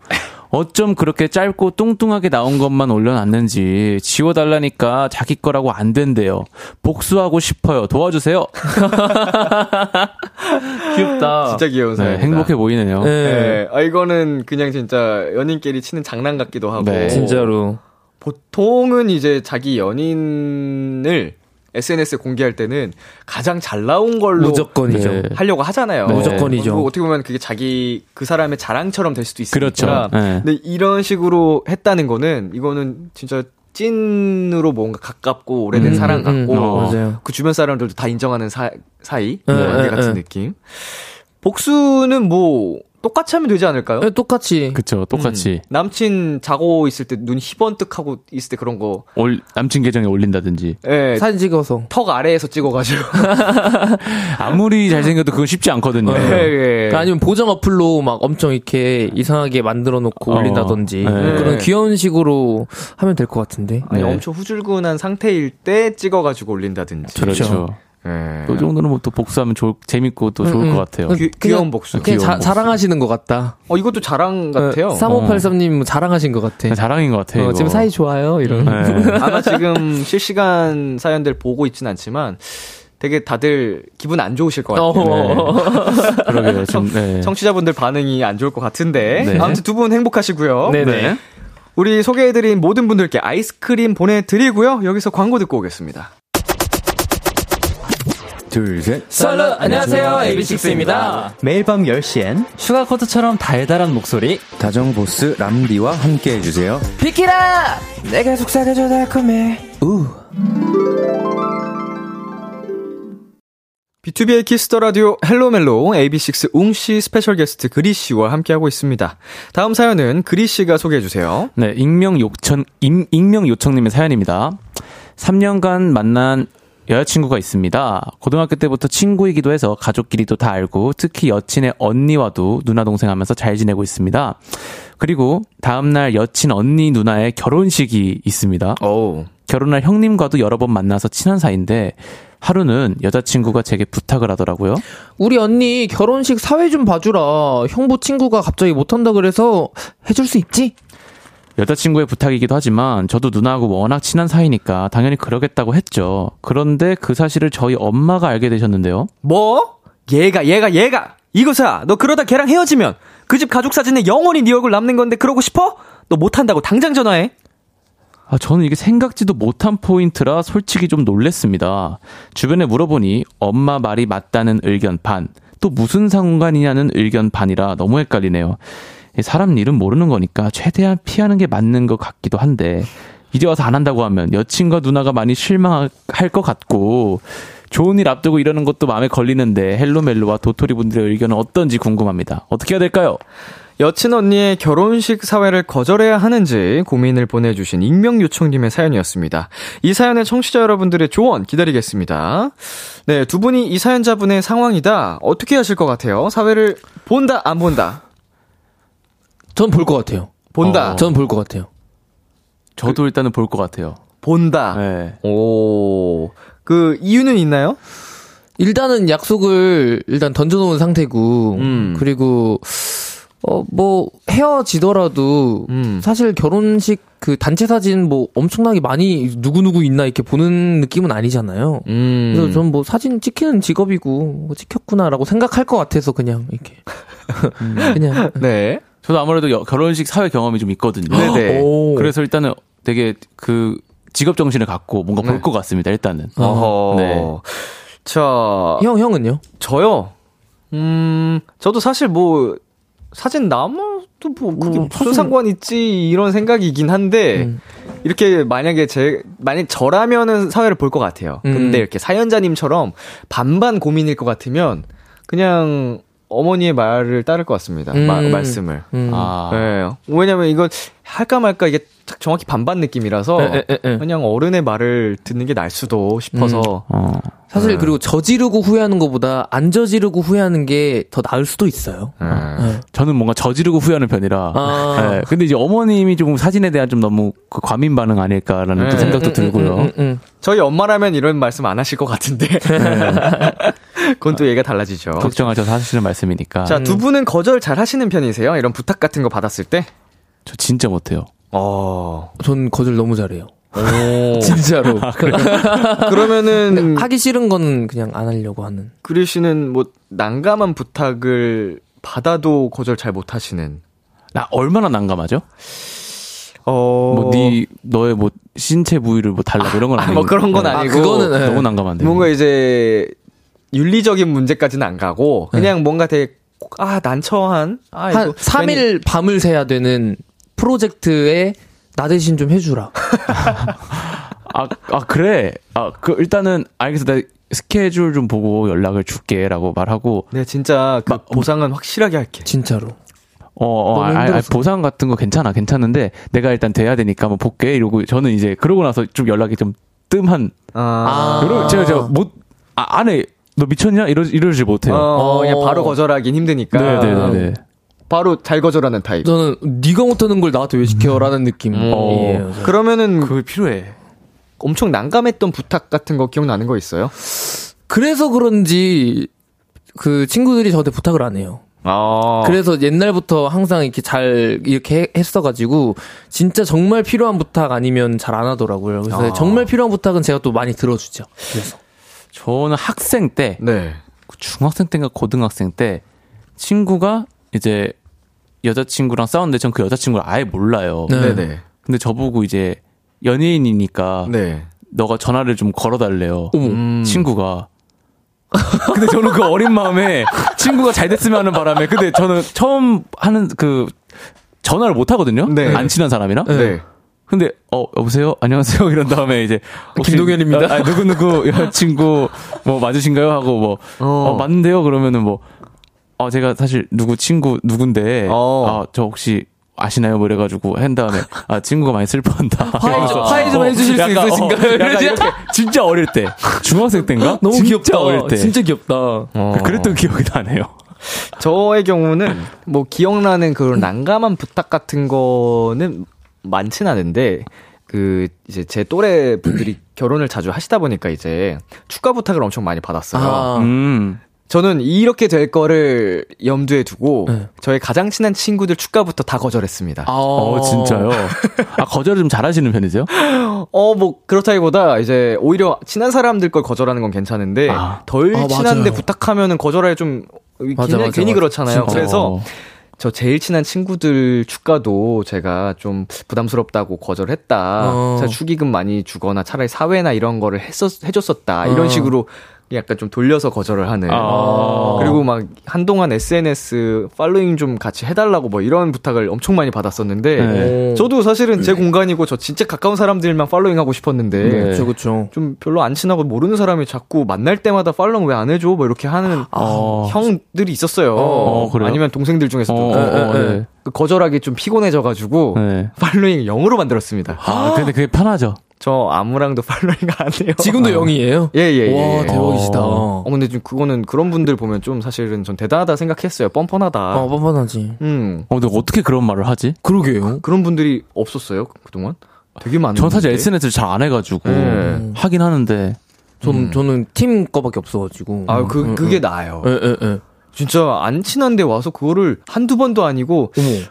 [0.54, 6.44] 어쩜 그렇게 짧고 뚱뚱하게 나온 것만 올려놨는지 지워달라니까 자기 거라고 안 된대요.
[6.82, 7.88] 복수하고 싶어요.
[7.88, 8.46] 도와주세요.
[10.96, 11.48] 귀엽다.
[11.48, 12.20] 진짜 귀여운 네, 사연.
[12.20, 13.02] 행복해 보이네요.
[13.02, 13.68] 네, 네.
[13.72, 16.84] 아 이거는 그냥 진짜 연인끼리 치는 장난 같기도 하고.
[16.84, 17.08] 네.
[17.08, 17.78] 진짜로.
[18.20, 21.34] 보통은 이제 자기 연인을
[21.74, 22.92] SNS에 공개할 때는
[23.26, 25.08] 가장 잘 나온 걸로 무조건이죠.
[25.08, 25.22] 네.
[25.34, 26.06] 하려고 하잖아요.
[26.06, 26.14] 네.
[26.14, 26.80] 무조건이죠.
[26.82, 29.58] 어떻게 보면 그게 자기 그 사람의 자랑처럼 될 수도 있으니까.
[29.58, 30.08] 그렇죠.
[30.12, 30.42] 네.
[30.44, 33.42] 근데 이런 식으로 했다는 거는 이거는 진짜
[33.74, 37.20] 찐으로 뭔가 가깝고 오래된 음, 사랑 음, 같고 음, 맞아요.
[37.24, 38.70] 그 주변 사람들도 다 인정하는 사,
[39.02, 40.22] 사이 네, 네, 같은 네.
[40.22, 40.54] 느낌.
[41.40, 44.00] 복수는 뭐 똑같이 하면 되지 않을까요?
[44.00, 44.70] 네, 똑같이.
[44.72, 45.04] 그쵸.
[45.04, 49.82] 똑같이 음, 남친 자고 있을 때 눈 희번뜩 하고 있을 때 그런 거, 올, 남친
[49.82, 51.82] 계정에 올린다든지 예, 사진 찍어서.
[51.90, 53.02] 턱 아래에서 찍어가지고.
[54.40, 56.12] 아무리 잘생겨도 그건 쉽지 않거든요.
[56.16, 56.96] 예, 예.
[56.96, 61.10] 아니면 보정 어플로 막 엄청 이렇게 이상하게 만들어 놓고 어, 올린다든지 네.
[61.10, 63.82] 그런 귀여운 식으로 하면 될 것 같은데.
[63.88, 64.08] 아니, 네.
[64.08, 67.20] 엄청 후줄근한 상태일 때 찍어가지고 올린다든지.
[67.20, 67.74] 그렇죠.
[68.06, 68.44] 예.
[68.46, 71.08] 그 정도는 뭐 또 복수하면 좋, 재밌고 또 좋을 음, 것 같아요.
[71.14, 72.00] 귀, 귀여운 복수.
[72.02, 72.48] 그냥 자, 귀여운 복수.
[72.48, 73.56] 자랑하시는 것 같다.
[73.68, 74.88] 어, 이것도 자랑 같아요.
[74.90, 76.74] 3583님 자랑하신 것 같아.
[76.74, 77.48] 자랑인 것 같아요.
[77.48, 77.52] 어.
[77.52, 78.40] 지금 사이 좋아요.
[78.40, 78.64] 이런.
[78.64, 79.12] 네.
[79.20, 82.38] 아마 지금 실시간 사연들 보고 있진 않지만
[82.98, 85.04] 되게 다들 기분 안 좋으실 것 같아요.
[85.04, 85.52] 어.
[86.26, 86.64] 그러게요.
[86.66, 87.20] 좀, 네.
[87.20, 89.24] 청취자분들 반응이 안 좋을 것 같은데.
[89.26, 89.38] 네.
[89.38, 90.70] 아무튼 두 분 행복하시고요.
[90.70, 91.16] 네네.
[91.76, 94.82] 우리 소개해드린 모든 분들께 아이스크림 보내드리고요.
[94.84, 96.10] 여기서 광고 듣고 오겠습니다.
[98.54, 99.02] 둘, 셋.
[99.08, 100.10] 썰러 안녕하세요.
[100.22, 101.32] AB6IX입니다.
[101.42, 106.80] 매일 밤 10시엔 슈가코드처럼 달달한 목소리 다정 보스 람디와 함께 해주세요.
[107.00, 107.80] 비키라!
[108.12, 109.58] 내가 속삭여줘 달콤해.
[109.80, 110.06] 우.
[114.02, 119.16] 비투비의 키스 더 라디오 헬로 멜로 AB6IX 웅씨 스페셜 게스트 그리 씨와 함께하고 있습니다.
[119.52, 121.50] 다음 사연은 그리 씨가 소개해 주세요.
[121.56, 124.52] 네, 익명 요청, 임, 익명 요청님의 사연입니다.
[125.16, 126.46] 3년간 만난
[126.88, 128.12] 여자친구가 있습니다.
[128.18, 133.82] 고등학교 때부터 친구이기도 해서 가족끼리도 다 알고 특히 여친의 언니와도 누나 동생 하면서 잘 지내고
[133.82, 134.38] 있습니다.
[134.98, 138.76] 그리고 다음날 여친 언니 누나의 결혼식이 있습니다.
[138.82, 139.24] 오.
[139.46, 141.92] 결혼할 형님과도 여러 번 만나서 친한 사이인데
[142.40, 144.74] 하루는 여자친구가 제게 부탁을 하더라고요.
[145.16, 147.64] 우리 언니 결혼식 사회 좀 봐주라.
[147.68, 149.70] 형부 친구가 갑자기 못한다 그래서
[150.10, 150.74] 해줄 수 있지?
[151.58, 156.30] 여자친구의 부탁이기도 하지만 저도 누나하고 워낙 친한 사이니까 당연히 그러겠다고 했죠.
[156.40, 159.06] 그런데 그 사실을 저희 엄마가 알게 되셨는데요.
[159.20, 159.76] 뭐?
[160.12, 162.94] 얘가 얘가 얘가 이거사 너 그러다 걔랑 헤어지면
[163.26, 165.76] 그 집 가족 사진에 영원히 네 얼굴 남는 건데 그러고 싶어?
[166.08, 167.30] 너 못한다고 당장 전화해.
[168.26, 171.98] 아, 저는 이게 생각지도 못한 포인트라 솔직히 좀 놀랬습니다.
[172.34, 175.28] 주변에 물어보니 엄마 말이 맞다는 의견 반,
[175.60, 178.56] 또 무슨 상관이냐는 의견 반이라 너무 헷갈리네요.
[179.18, 182.82] 이 사람 일은 모르는 거니까 최대한 피하는 게 맞는 것 같기도 한데,
[183.32, 185.90] 이제 와서 안 한다고 하면 여친과 누나가 많이 실망할
[186.32, 187.20] 것 같고,
[187.70, 192.46] 좋은 일 앞두고 이러는 것도 마음에 걸리는데 헬로멜로와 도토리 분들의 의견은 어떤지 궁금합니다.
[192.48, 193.18] 어떻게 해야 될까요?
[193.80, 199.48] 여친 언니의 결혼식 사회를 거절해야 하는지 고민을 보내주신 익명 요청님의 사연이었습니다.
[199.82, 202.50] 이 사연의 청취자 여러분들의 조언 기다리겠습니다.
[203.06, 205.18] 네, 두 분이 이 사연자분의 상황이다.
[205.20, 206.30] 어떻게 하실 것 같아요?
[206.30, 208.03] 사회를 본다, 안 본다?
[209.54, 210.28] 전 볼 것 같아요.
[210.52, 210.92] 본다.
[210.92, 210.96] 어.
[210.96, 211.66] 전볼 것 같아요.
[212.76, 213.94] 저도 일단은 볼 것 같아요.
[214.20, 214.74] 본다.
[214.76, 215.14] 네.
[215.22, 216.30] 오,
[216.64, 217.76] 그 이유는 있나요?
[218.58, 221.96] 일단은 약속을 일단 던져놓은 상태고, 음.
[221.98, 222.60] 그리고,
[223.46, 226.00] 어, 뭐, 헤어지더라도, 음.
[226.02, 231.80] 사실 결혼식 그 단체 사진 뭐 엄청나게 많이 누구누구 있나 이렇게 보는 느낌은 아니잖아요.
[231.88, 232.32] 음.
[232.36, 236.76] 그래서 전 뭐 사진 찍히는 직업이고, 뭐 찍혔구나라고 생각할 것 같아서 그냥, 이렇게.
[237.94, 238.30] 그냥.
[238.40, 238.80] 네.
[239.04, 241.08] 저도 아무래도 여- 결혼식 사회 경험이 좀 있거든요.
[241.16, 241.60] 네네.
[241.62, 241.94] 오.
[241.94, 243.76] 그래서 일단은 되게 그
[244.12, 245.90] 직업 정신을 갖고 뭔가 볼 것 같습니다.
[245.90, 246.28] 일단은.
[246.36, 246.94] 어허.
[246.98, 247.22] 네.
[248.04, 248.20] 자,
[248.82, 249.40] 형, 형은요?
[249.58, 250.10] 저요.
[250.72, 252.56] 음, 저도 사실 뭐
[253.12, 257.60] 사진 남아도 뭐 그게 뭐, 무슨 사진- 상관 있지 이런 생각이긴 한데 음.
[258.04, 261.40] 이렇게 만약에 제 만약 저라면은 사회를 볼 것 같아요.
[261.46, 261.52] 음.
[261.54, 262.92] 근데 이렇게 사연자님처럼
[263.28, 264.84] 반반 고민일 것 같으면
[265.26, 267.92] 그냥 어머니의 말을 따를 것 같습니다.
[267.94, 268.30] 마- 음.
[268.30, 268.82] 말씀을.
[268.94, 269.10] 음.
[269.12, 269.50] 아.
[269.52, 269.88] 네.
[270.08, 270.68] 왜냐면 이거
[271.02, 273.98] 할까 말까 이게 딱 정확히 반반 느낌이라서 에, 에, 에, 에.
[273.98, 277.12] 그냥 어른의 말을 듣는 게 날 수도 싶어서 어.
[277.48, 277.76] 사실 네.
[277.76, 282.12] 그리고 저지르고 후회하는 것보다 안 저지르고 후회하는 게 더 나을 수도 있어요.
[282.20, 282.26] 네.
[282.58, 282.80] 네.
[282.92, 284.52] 저는 뭔가 저지르고 후회하는 편이라.
[284.56, 285.08] 아.
[285.12, 285.22] 네.
[285.28, 288.98] 근데 이제 어머님이 조금 사진에 대한 좀 너무 그 과민 반응 아닐까라는 또 네.
[288.98, 289.74] 생각도 들고요.
[289.76, 290.20] 음, 음, 음.
[290.40, 292.48] 저희 엄마라면 이런 말씀 안 하실 것 같은데.
[294.18, 295.12] 그건 또 얘기가 달라지죠.
[295.12, 296.64] 걱정하셔서 하시는 말씀이니까.
[296.64, 298.56] 자, 두 분은 거절 잘 하시는 편이세요?
[298.56, 299.86] 이런 부탁 같은 거 받았을 때?
[300.44, 301.24] 저 진짜 못해요.
[301.54, 302.32] 어.
[302.42, 303.46] 전 거절 너무 잘해요.
[303.76, 304.38] 오.
[304.42, 305.00] 진짜로.
[306.08, 308.90] 그러면은, 하기 싫은 거는 그냥 안 하려고 하는.
[309.02, 313.80] 그리 씨는 뭐, 난감한 부탁을 받아도 거절 잘 못 하시는.
[314.32, 315.40] 나 얼마나 난감하죠?
[316.66, 317.14] 어.
[317.16, 320.14] 뭐 네 너의 뭐 신체 부위를 뭐 달라고 이런 건 아, 아니고.
[320.14, 320.70] 뭐 그런 건 네.
[320.70, 320.94] 아니고.
[320.94, 321.46] 그거는, 네.
[321.46, 322.04] 너무 난감한데.
[322.04, 323.08] 뭔가 이제,
[323.72, 326.34] 윤리적인 문제까지는 안 가고, 그냥 뭔가 되게,
[326.78, 327.80] 아, 난처한?
[327.90, 330.16] 아, 한 이거 3일 밤을 새야 되는
[330.56, 331.54] 프로젝트에
[331.96, 332.90] 나 대신 좀 해주라.
[334.54, 335.52] 아, 아, 그래.
[335.74, 337.04] 아, 그, 일단은, 알겠어.
[337.04, 339.48] 나 스케줄 좀 보고 연락을 줄게.
[339.48, 342.44] 라고 말하고, 네, 진짜 그 막, 보상은 확실하게 할게.
[342.44, 342.88] 진짜로.
[343.56, 344.40] 어, 어, 아, 아.
[344.50, 345.52] 보상 같은 거 괜찮아.
[345.52, 347.74] 괜찮은데, 내가 일단 돼야 되니까 한번 볼게.
[347.74, 349.72] 이러고, 저는 이제, 그러고 나서 좀 연락이 좀
[350.08, 351.40] 뜸한, 아.
[351.42, 352.32] 그리고 제가, 제가 못,
[352.76, 353.24] 아, 안에,
[353.56, 354.08] 너 미쳤냐?
[354.08, 354.94] 이러, 이러지 못해요.
[354.96, 355.64] 어, 그냥 어.
[355.64, 356.80] 바로 거절하긴 힘드니까.
[356.80, 357.54] 네네네.
[358.14, 359.24] 바로 잘 거절하는 타입.
[359.26, 361.94] 저는 네가 못하는 걸 나한테 왜 시켜라는 느낌이에요.
[361.96, 362.52] 어.
[362.62, 363.86] 그러면은 그게 필요해.
[364.58, 367.10] 엄청 난감했던 부탁 같은 거 기억나는 거 있어요?
[367.88, 369.26] 그래서 그런지
[369.96, 371.60] 그 친구들이 저한테 부탁을 안 해요.
[371.82, 372.44] 아.
[372.46, 375.96] 그래서 옛날부터 항상 이렇게 잘 이렇게 해- 했어가지고
[376.28, 379.02] 진짜 정말 필요한 부탁 아니면 잘 안 하더라고요.
[379.02, 379.32] 그래서 아.
[379.32, 381.24] 정말 필요한 부탁은 제가 또 많이 들어주죠.
[381.52, 381.76] 그래서
[382.30, 383.92] 저는 학생 때, 네.
[384.38, 386.00] 중학생 때인가 고등학생 때,
[386.56, 387.92] 친구가 이제,
[388.64, 391.06] 여자친구랑 싸웠는데 전 그 여자친구를 아예 몰라요.
[391.10, 391.20] 네.
[391.20, 391.34] 네.
[391.34, 391.60] 네.
[391.82, 392.76] 근데 저보고 이제,
[393.24, 394.64] 연예인이니까, 네.
[394.90, 396.50] 너가 전화를 좀 걸어달래요.
[396.54, 397.02] 음.
[397.04, 397.68] 친구가.
[398.94, 400.24] 근데 저는 그 어린 마음에
[400.56, 403.86] 친구가 잘 됐으면 하는 바람에 근데 저는 처음 하는 그
[404.62, 405.46] 전화를 못 하거든요.
[405.46, 405.74] 네.
[405.74, 406.44] 안 친한 사람이랑.
[406.44, 406.80] 네.
[407.26, 409.58] 근데 어 여보세요 안녕하세요 이런 다음에 이제
[410.04, 410.72] 김동현입니다.
[410.72, 412.28] 아, 누구 누구 여자친구
[412.64, 415.40] 뭐 맞으신가요 하고 뭐 어, 맞는데요 그러면은 뭐
[416.18, 418.84] 어 제가 사실 누구 친구 누군데 어.
[418.88, 419.44] 아저 혹시
[419.76, 424.00] 아시나요 뭐 이래가지고 한 다음에 아 친구가 많이 슬퍼한다 화해 좀- 화해 좀 해주실 수
[424.00, 424.70] 약간, 있으신가요?
[424.70, 425.02] 어, 약간?
[425.02, 426.26] 이렇게 진짜 어릴 때
[426.62, 427.98] 중학생 때인가 너무 진짜 귀엽다.
[427.98, 428.94] 어릴 때 진짜 귀엽다.
[428.94, 429.56] 어.
[429.64, 430.62] 그랬던 기억이 나네요
[431.40, 436.06] 저의 경우는 뭐 기억나는 그런 난감한 부탁 같은 거는
[436.42, 437.44] 많진 않은데
[437.86, 441.58] 그 이제 제 또래 분들이 결혼을 자주 하시다 보니까 이제
[441.88, 443.22] 축가 부탁을 엄청 많이 받았어요.
[443.22, 443.58] 아.
[443.58, 444.20] 음
[444.54, 447.48] 저는 이렇게 될 거를 염두에 두고 네.
[447.60, 450.04] 저의 가장 친한 친구들 축가부터 다 거절했습니다.
[450.06, 451.10] 어, 진짜요?
[451.76, 453.04] 아, 거절을 좀 잘하시는 편이세요?
[453.72, 458.02] 어, 뭐, 그렇다기보다, 이제, 오히려 친한 사람들 걸 거절하는 건 괜찮은데, 아.
[458.06, 458.92] 덜 아, 친한데 맞아요.
[458.92, 460.22] 부탁하면 거절할 좀,
[460.76, 461.34] 맞아, 괜히, 맞아, 괜히 맞아.
[461.34, 461.74] 그렇잖아요.
[461.80, 461.92] 진짜.
[461.92, 462.42] 그래서, 어.
[462.96, 467.82] 저 제일 친한 친구들 축가도 제가 좀 부담스럽다고 거절했다.
[467.92, 468.16] 어.
[468.20, 471.62] 제가 축의금 많이 주거나 차라리 사회나 이런 거를 했었, 해줬었다.
[471.62, 471.72] 어.
[471.72, 472.28] 이런 식으로
[472.72, 474.08] 약간 좀 돌려서 거절을 하는.
[474.10, 474.96] 아.
[474.98, 480.94] 그리고 막 한동안 SNS 팔로잉 좀 같이 해달라고 뭐 이런 부탁을 엄청 많이 받았었는데, 네.
[480.94, 484.64] 저도 사실은 제 공간이고 저 진짜 가까운 사람들만 팔로잉 하고 싶었는데, 네.
[484.70, 485.28] 그쵸, 그쵸.
[485.32, 488.68] 좀 별로 안 친하고 모르는 사람이 자꾸 만날 때마다 팔로우 왜안 해줘?
[488.68, 490.08] 뭐 이렇게 하는 어.
[490.10, 491.14] 형들이 있었어요.
[491.16, 491.88] 어, 그래요?
[491.88, 492.78] 아니면 동생들 중에서도.
[492.78, 493.66] 어, 어, 어, 네.
[493.84, 495.90] 그 거절하기 좀 피곤해져가지고 네.
[496.00, 497.36] 팔로잉 0으로 만들었습니다.
[497.38, 498.54] 아, 근데 그게 편하죠.
[498.84, 500.52] 저 아무랑도 팔로잉 안 해요.
[500.58, 501.50] 지금도 영이에요?
[501.54, 502.18] 예 예 예.
[502.18, 502.80] 와, 대박이시다.
[502.82, 506.50] 어, 근데 좀 그거는 그런 분들 보면 좀 사실은 전 대단하다 생각했어요.
[506.50, 507.16] 뻔뻔하다.
[507.16, 507.96] 어, 뻔뻔하지.
[508.02, 508.44] 음.
[508.50, 509.72] 어, 근데 어떻게 그런 말을 하지?
[509.80, 510.40] 그러게요.
[510.42, 512.14] 그런 분들이 없었어요 그동안?
[512.60, 512.96] 되게 많은.
[512.96, 513.30] 전 사실.
[513.30, 515.12] SNS를 잘 안 해가지고 네.
[515.14, 515.94] 하긴 하는데
[516.40, 518.44] 전, 저는 팀 거밖에 없어가지고.
[518.48, 519.20] 아, 그, 음, 그게 음.
[519.22, 519.62] 나아요.
[519.64, 520.18] 예, 예, 예.
[520.52, 523.86] 진짜 안 친한데 와서 그거를 한두 번도 아니고 어머, 그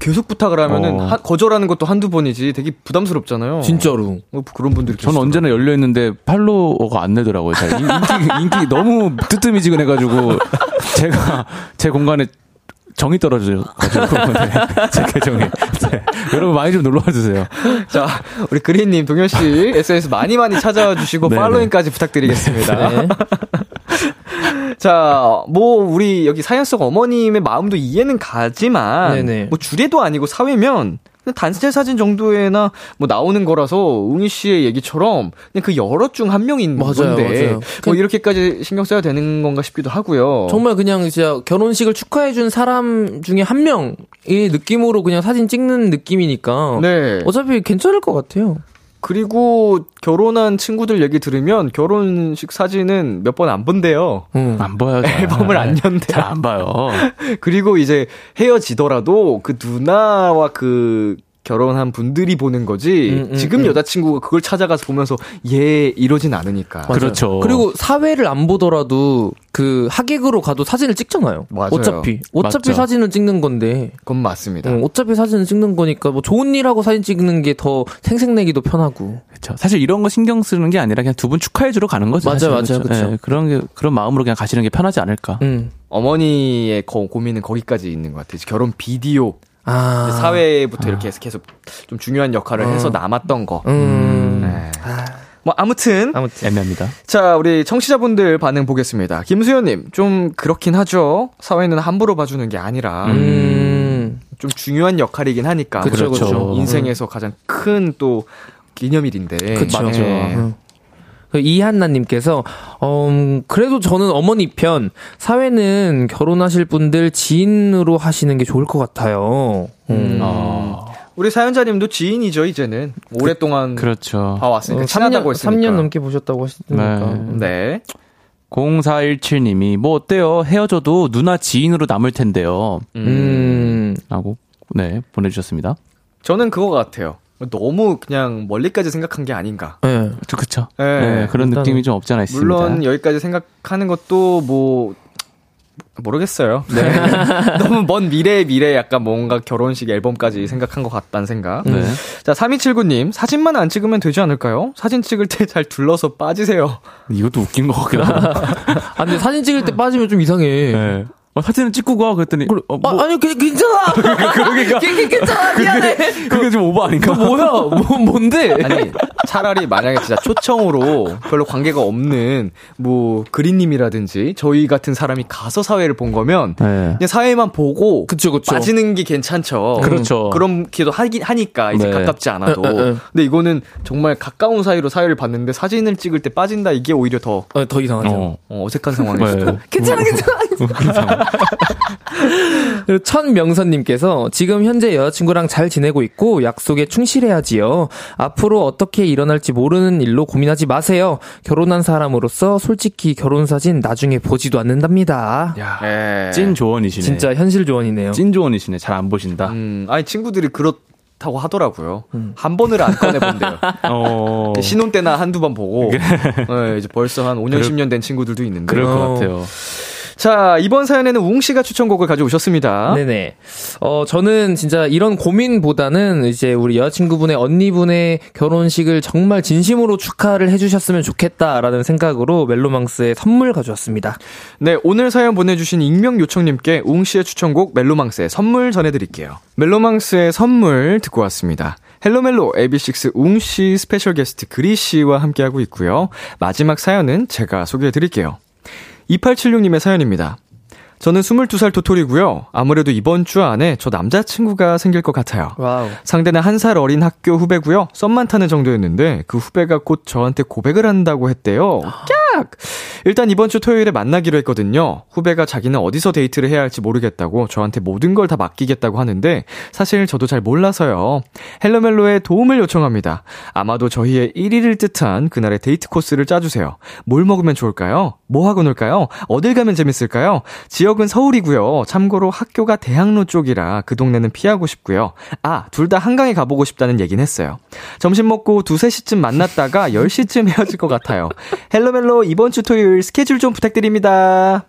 [0.00, 1.06] 계속 부탁을 하면은 어.
[1.06, 3.62] 하- 거절하는 것도 한두 번이지 되게 부담스럽잖아요.
[3.62, 4.18] 진짜로.
[4.30, 5.18] 뭐 그런 분들이 저는.
[5.20, 7.54] 언제나 열려 있는데 팔로워가 안 되더라고요.
[7.54, 7.72] 잘.
[7.80, 10.38] 인- 인기 인기 너무 뜨뜨미지근해가지고
[10.96, 11.46] 제가
[11.76, 12.26] 제 공간에
[12.96, 14.50] 정이 떨어져가지고 네,
[14.92, 15.38] 제 계정에
[15.90, 16.02] 네.
[16.32, 17.44] 여러분 많이 좀 놀러와 주세요.
[17.88, 18.06] 자,
[18.52, 19.36] 우리 그린님, 동현 씨
[19.74, 21.28] SNS 많이 많이 찾아와 주시고.
[21.28, 23.06] 팔로잉까지 부탁드리겠습니다.
[24.74, 24.78] 네.
[24.78, 29.44] 자, 뭐 우리 여기 사연 속 어머님의 마음도 이해는 가지만 네네.
[29.46, 35.62] 뭐 주례도 아니고 사회면 그냥 단체 사진 정도에나 뭐 나오는 거라서 웅이 씨의 얘기처럼 그냥
[35.62, 37.60] 그 여러 중한 명인 맞아요, 건데 맞아요.
[37.86, 40.48] 뭐 이렇게까지 신경 써야 되는 건가 싶기도 하고요.
[40.50, 43.96] 정말 그냥 진짜 결혼식을 축하해 준 사람 중에 한 명의
[44.26, 46.80] 느낌으로 그냥 사진 찍는 느낌이니까.
[46.82, 47.20] 네.
[47.24, 48.58] 어차피 괜찮을 것 같아요.
[49.06, 54.24] 그리고 결혼한 친구들 얘기 들으면 결혼식 사진은 몇 번 안 본대요.
[54.34, 54.56] 응.
[54.58, 55.02] 안 봐요.
[55.02, 55.20] 잘.
[55.20, 56.00] 앨범을 안 연대요.
[56.08, 56.88] 잘안 봐요.
[57.42, 58.06] 그리고 이제
[58.40, 63.66] 헤어지더라도 그 누나와 그 결혼한 분들이 보는 거지 음, 음, 지금 음.
[63.66, 65.16] 여자친구가 그걸 찾아가서 보면서
[65.52, 66.80] 얘 이러진 않으니까.
[66.80, 66.92] 맞아요.
[66.98, 67.40] 그렇죠.
[67.40, 71.46] 그리고 사회를 안 보더라도 그 하객으로 가도 사진을 찍잖아요.
[71.50, 71.68] 맞아요.
[71.72, 72.72] 어차피 어차피 맞죠.
[72.72, 74.70] 사진을 찍는 건데 그건 맞습니다.
[74.72, 79.20] 어, 어차피 사진을 찍는 거니까 뭐 좋은 일 하고 사진 찍는 게 더 생색내기도 편하고.
[79.28, 79.54] 그렇죠.
[79.56, 82.28] 사실 이런 거 신경 쓰는 게 아니라 그냥 두 분 축하해 주러 가는 거죠.
[82.30, 82.80] 맞아요, 사실은.
[82.80, 83.12] 맞아요, 그쵸.
[83.12, 85.38] 예, 그런 게 그런 마음으로 그냥 가시는 게 편하지 않을까.
[85.42, 85.70] 음.
[85.88, 88.40] 어머니의 거- 고민은 거기까지 있는 것 같아요.
[88.46, 89.34] 결혼 비디오
[89.64, 90.18] 아.
[90.20, 91.42] 사회부터 이렇게 해서 계속
[91.86, 93.62] 좀 중요한 역할을 해서 남았던 거.
[93.66, 94.40] 음.
[94.42, 94.70] 네.
[95.42, 96.48] 뭐 아무튼 아무튼.
[96.48, 96.88] 애매합니다.
[97.06, 99.22] 자, 우리 청취자분들 반응 보겠습니다.
[99.22, 101.30] 김수현님, 좀 그렇긴 하죠.
[101.40, 104.20] 사회는 함부로 봐주는 게 아니라, 음.
[104.38, 105.80] 좀 중요한 역할이긴 하니까.
[105.80, 106.10] 그렇죠.
[106.10, 106.52] 그쵸.
[106.56, 108.24] 인생에서 가장 큰 또
[108.74, 109.54] 기념일인데.
[109.54, 109.82] 그쵸.
[109.82, 110.00] 맞죠.
[110.00, 110.52] 네.
[111.34, 111.40] 음.
[111.40, 112.44] 그 이한나님께서
[112.80, 119.68] 어, 음, 그래도 저는 어머니 편 사회는 결혼하실 분들 지인으로 하시는 게 좋을 것 같아요.
[119.90, 120.20] 음.
[120.22, 122.94] 아, 우리 사연자님도 지인이죠, 이제는.
[123.20, 124.36] 오랫동안 그렇죠.
[124.40, 124.84] 봐왔으니까.
[124.84, 125.60] 어, 친하다고 3년, 했으니까.
[125.60, 127.14] 3년 넘게 보셨다고 하시니까.
[127.36, 127.80] 네.
[127.80, 127.80] 네.
[128.50, 130.44] 0417님이 뭐 어때요?
[130.44, 132.78] 헤어져도 누나 지인으로 남을 텐데요.
[132.94, 133.96] 음.
[134.08, 134.36] 라고
[134.70, 135.74] 네 보내주셨습니다.
[136.22, 137.16] 저는 그거 같아요.
[137.50, 139.78] 너무 그냥 멀리까지 생각한 게 아닌가.
[139.82, 140.10] 네.
[140.28, 140.68] 그 그쵸.
[140.78, 141.00] 네.
[141.00, 142.44] 네, 그런 느낌이 좀 없지 않아 있습니다.
[142.44, 144.94] 물론 여기까지 생각하는 것도 뭐
[145.96, 146.64] 모르겠어요.
[146.74, 146.82] 네.
[147.58, 151.62] 너무 먼 미래의 미래 약간 뭔가 결혼식 앨범까지 생각한 것 같다는 생각.
[151.64, 151.82] 네.
[152.22, 154.72] 자, 3279님, 사진만 안 찍으면 되지 않을까요?
[154.76, 156.78] 사진 찍을 때 잘 둘러서 빠지세요.
[157.10, 158.26] 이것도 웃긴 것 같기도 하고.
[158.96, 160.46] 아, 근데 사진 찍을 때 빠지면 좀 이상해.
[160.72, 161.04] 네.
[161.36, 163.92] 어, 사진을 찍고 가 그랬더니 어, 뭐, 아, 아니, 그, 괜찮아!
[163.94, 165.58] 그러니까 괜- 괜- 괜찮아!
[165.58, 165.96] 미안해!
[166.28, 167.12] 그게 좀 오버 아닌가?
[167.12, 167.44] 그 뭐야?
[167.50, 168.52] 뭐, 뭔데?
[168.62, 168.92] 아니
[169.26, 176.12] 차라리 만약에 진짜 초청으로 별로 관계가 없는 뭐 그린님이라든지 저희 같은 사람이 가서 사회를 본
[176.12, 176.64] 거면 네.
[176.98, 178.52] 그냥 사회만 보고 그쵸, 그쵸.
[178.54, 179.80] 빠지는 게 괜찮죠.
[179.82, 180.30] 그렇죠.
[180.30, 181.90] 그렇기도 하긴 하니까 이제 네.
[181.90, 182.62] 가깝지 않아도.
[182.64, 182.94] 에, 에, 에.
[183.12, 187.64] 근데 이거는 정말 가까운 사이로 사회를 봤는데 사진을 찍을 때 빠진다 이게 오히려 더 어,
[187.66, 188.10] 더 이상하죠.
[188.10, 188.36] 어.
[188.48, 189.30] 어, 어색한 상황일 네.
[189.32, 189.58] 수도.
[189.70, 191.23] 괜찮아, 괜찮아.
[192.86, 197.88] 그리고 천명선님께서 지금 현재 여자친구랑 잘 지내고 있고 약속에 충실해야지요.
[198.16, 201.18] 앞으로 어떻게 일어날지 모르는 일로 고민하지 마세요.
[201.44, 205.54] 결혼한 사람으로서 솔직히 결혼 사진 나중에 보지도 않는답니다.
[205.58, 206.30] 야, 예.
[206.32, 207.02] 찐 조언이시네.
[207.04, 208.12] 진짜 현실 조언이네요.
[208.12, 208.78] 찐 조언이시네.
[208.78, 209.48] 잘 안 보신다.
[209.48, 210.74] 음, 아니 친구들이 그렇
[211.18, 212.04] 다고 하더라고요.
[212.14, 212.32] 음.
[212.36, 213.58] 한 번을 안 꺼내 본대요.
[213.90, 214.52] 어.
[214.60, 218.66] 신혼 때나 한두 번 보고 예, 이제 벌써 한 5년 그럴- 10년 된 친구들도 있는데.
[218.66, 219.14] 그럴 것 어.
[219.14, 219.42] 같아요.
[220.24, 222.94] 자, 이번 사연에는 웅 씨가 추천곡을 가져오셨습니다.
[222.94, 223.36] 네네.
[223.80, 231.82] 어, 저는 진짜 이런 고민보다는 이제 우리 여자친구분의 언니분의 결혼식을 정말 진심으로 축하를 해주셨으면 좋겠다라는
[231.82, 234.16] 생각으로 멜로망스의 선물 가져왔습니다.
[234.60, 239.36] 네, 오늘 사연 보내주신 익명 요청님께 웅 씨의 추천곡 멜로망스의 선물 전해드릴게요.
[239.56, 241.76] 멜로망스의 선물 듣고 왔습니다.
[242.02, 246.08] 헬로멜로 AB6IX 웅씨 스페셜 게스트 그리 씨와 함께하고 있고요.
[246.38, 248.38] 마지막 사연은 제가 소개해드릴게요.
[249.10, 250.36] 2876님의 사연입니다.
[251.00, 252.46] 저는 22살 도토리고요.
[252.52, 255.50] 아무래도 이번 주 안에 저 남자친구가 생길 것 같아요.
[255.58, 255.88] 와우.
[256.04, 257.88] 상대는 한 살 어린 학교 후배고요.
[257.92, 261.80] 썸만 타는 정도였는데 그 후배가 곧 저한테 고백을 한다고 했대요.
[261.82, 262.52] 깍!
[263.04, 265.02] 일단 이번 주 토요일에 만나기로 했거든요.
[265.10, 270.26] 후배가 자기는 어디서 데이트를 해야 할지 모르겠다고 저한테 모든 걸 다 맡기겠다고 하는데 사실 저도
[270.26, 271.20] 잘 몰라서요.
[271.62, 273.24] 헬로멜로의 도움을 요청합니다.
[273.52, 276.78] 아마도 저희의 1일이 될 듯한 그날의 데이트 코스를 짜주세요.
[277.04, 278.14] 뭘 먹으면 좋을까요?
[278.34, 279.06] 뭐 하고 놀까요?
[279.28, 280.42] 어딜 가면 재밌을까요?
[280.68, 281.84] 지역은 서울이고요.
[281.86, 285.12] 참고로 학교가 대학로 쪽이라 그 동네는 피하고 싶고요.
[285.44, 287.58] 아, 둘 다 한강에 가보고 싶다는 얘긴 했어요.
[288.00, 291.28] 점심 먹고 두세 시쯤 만났다가 10시쯤 헤어질 것 같아요.
[291.72, 294.64] 헬로멜로 이번 주 토요일 스케줄 좀 부탁드립니다.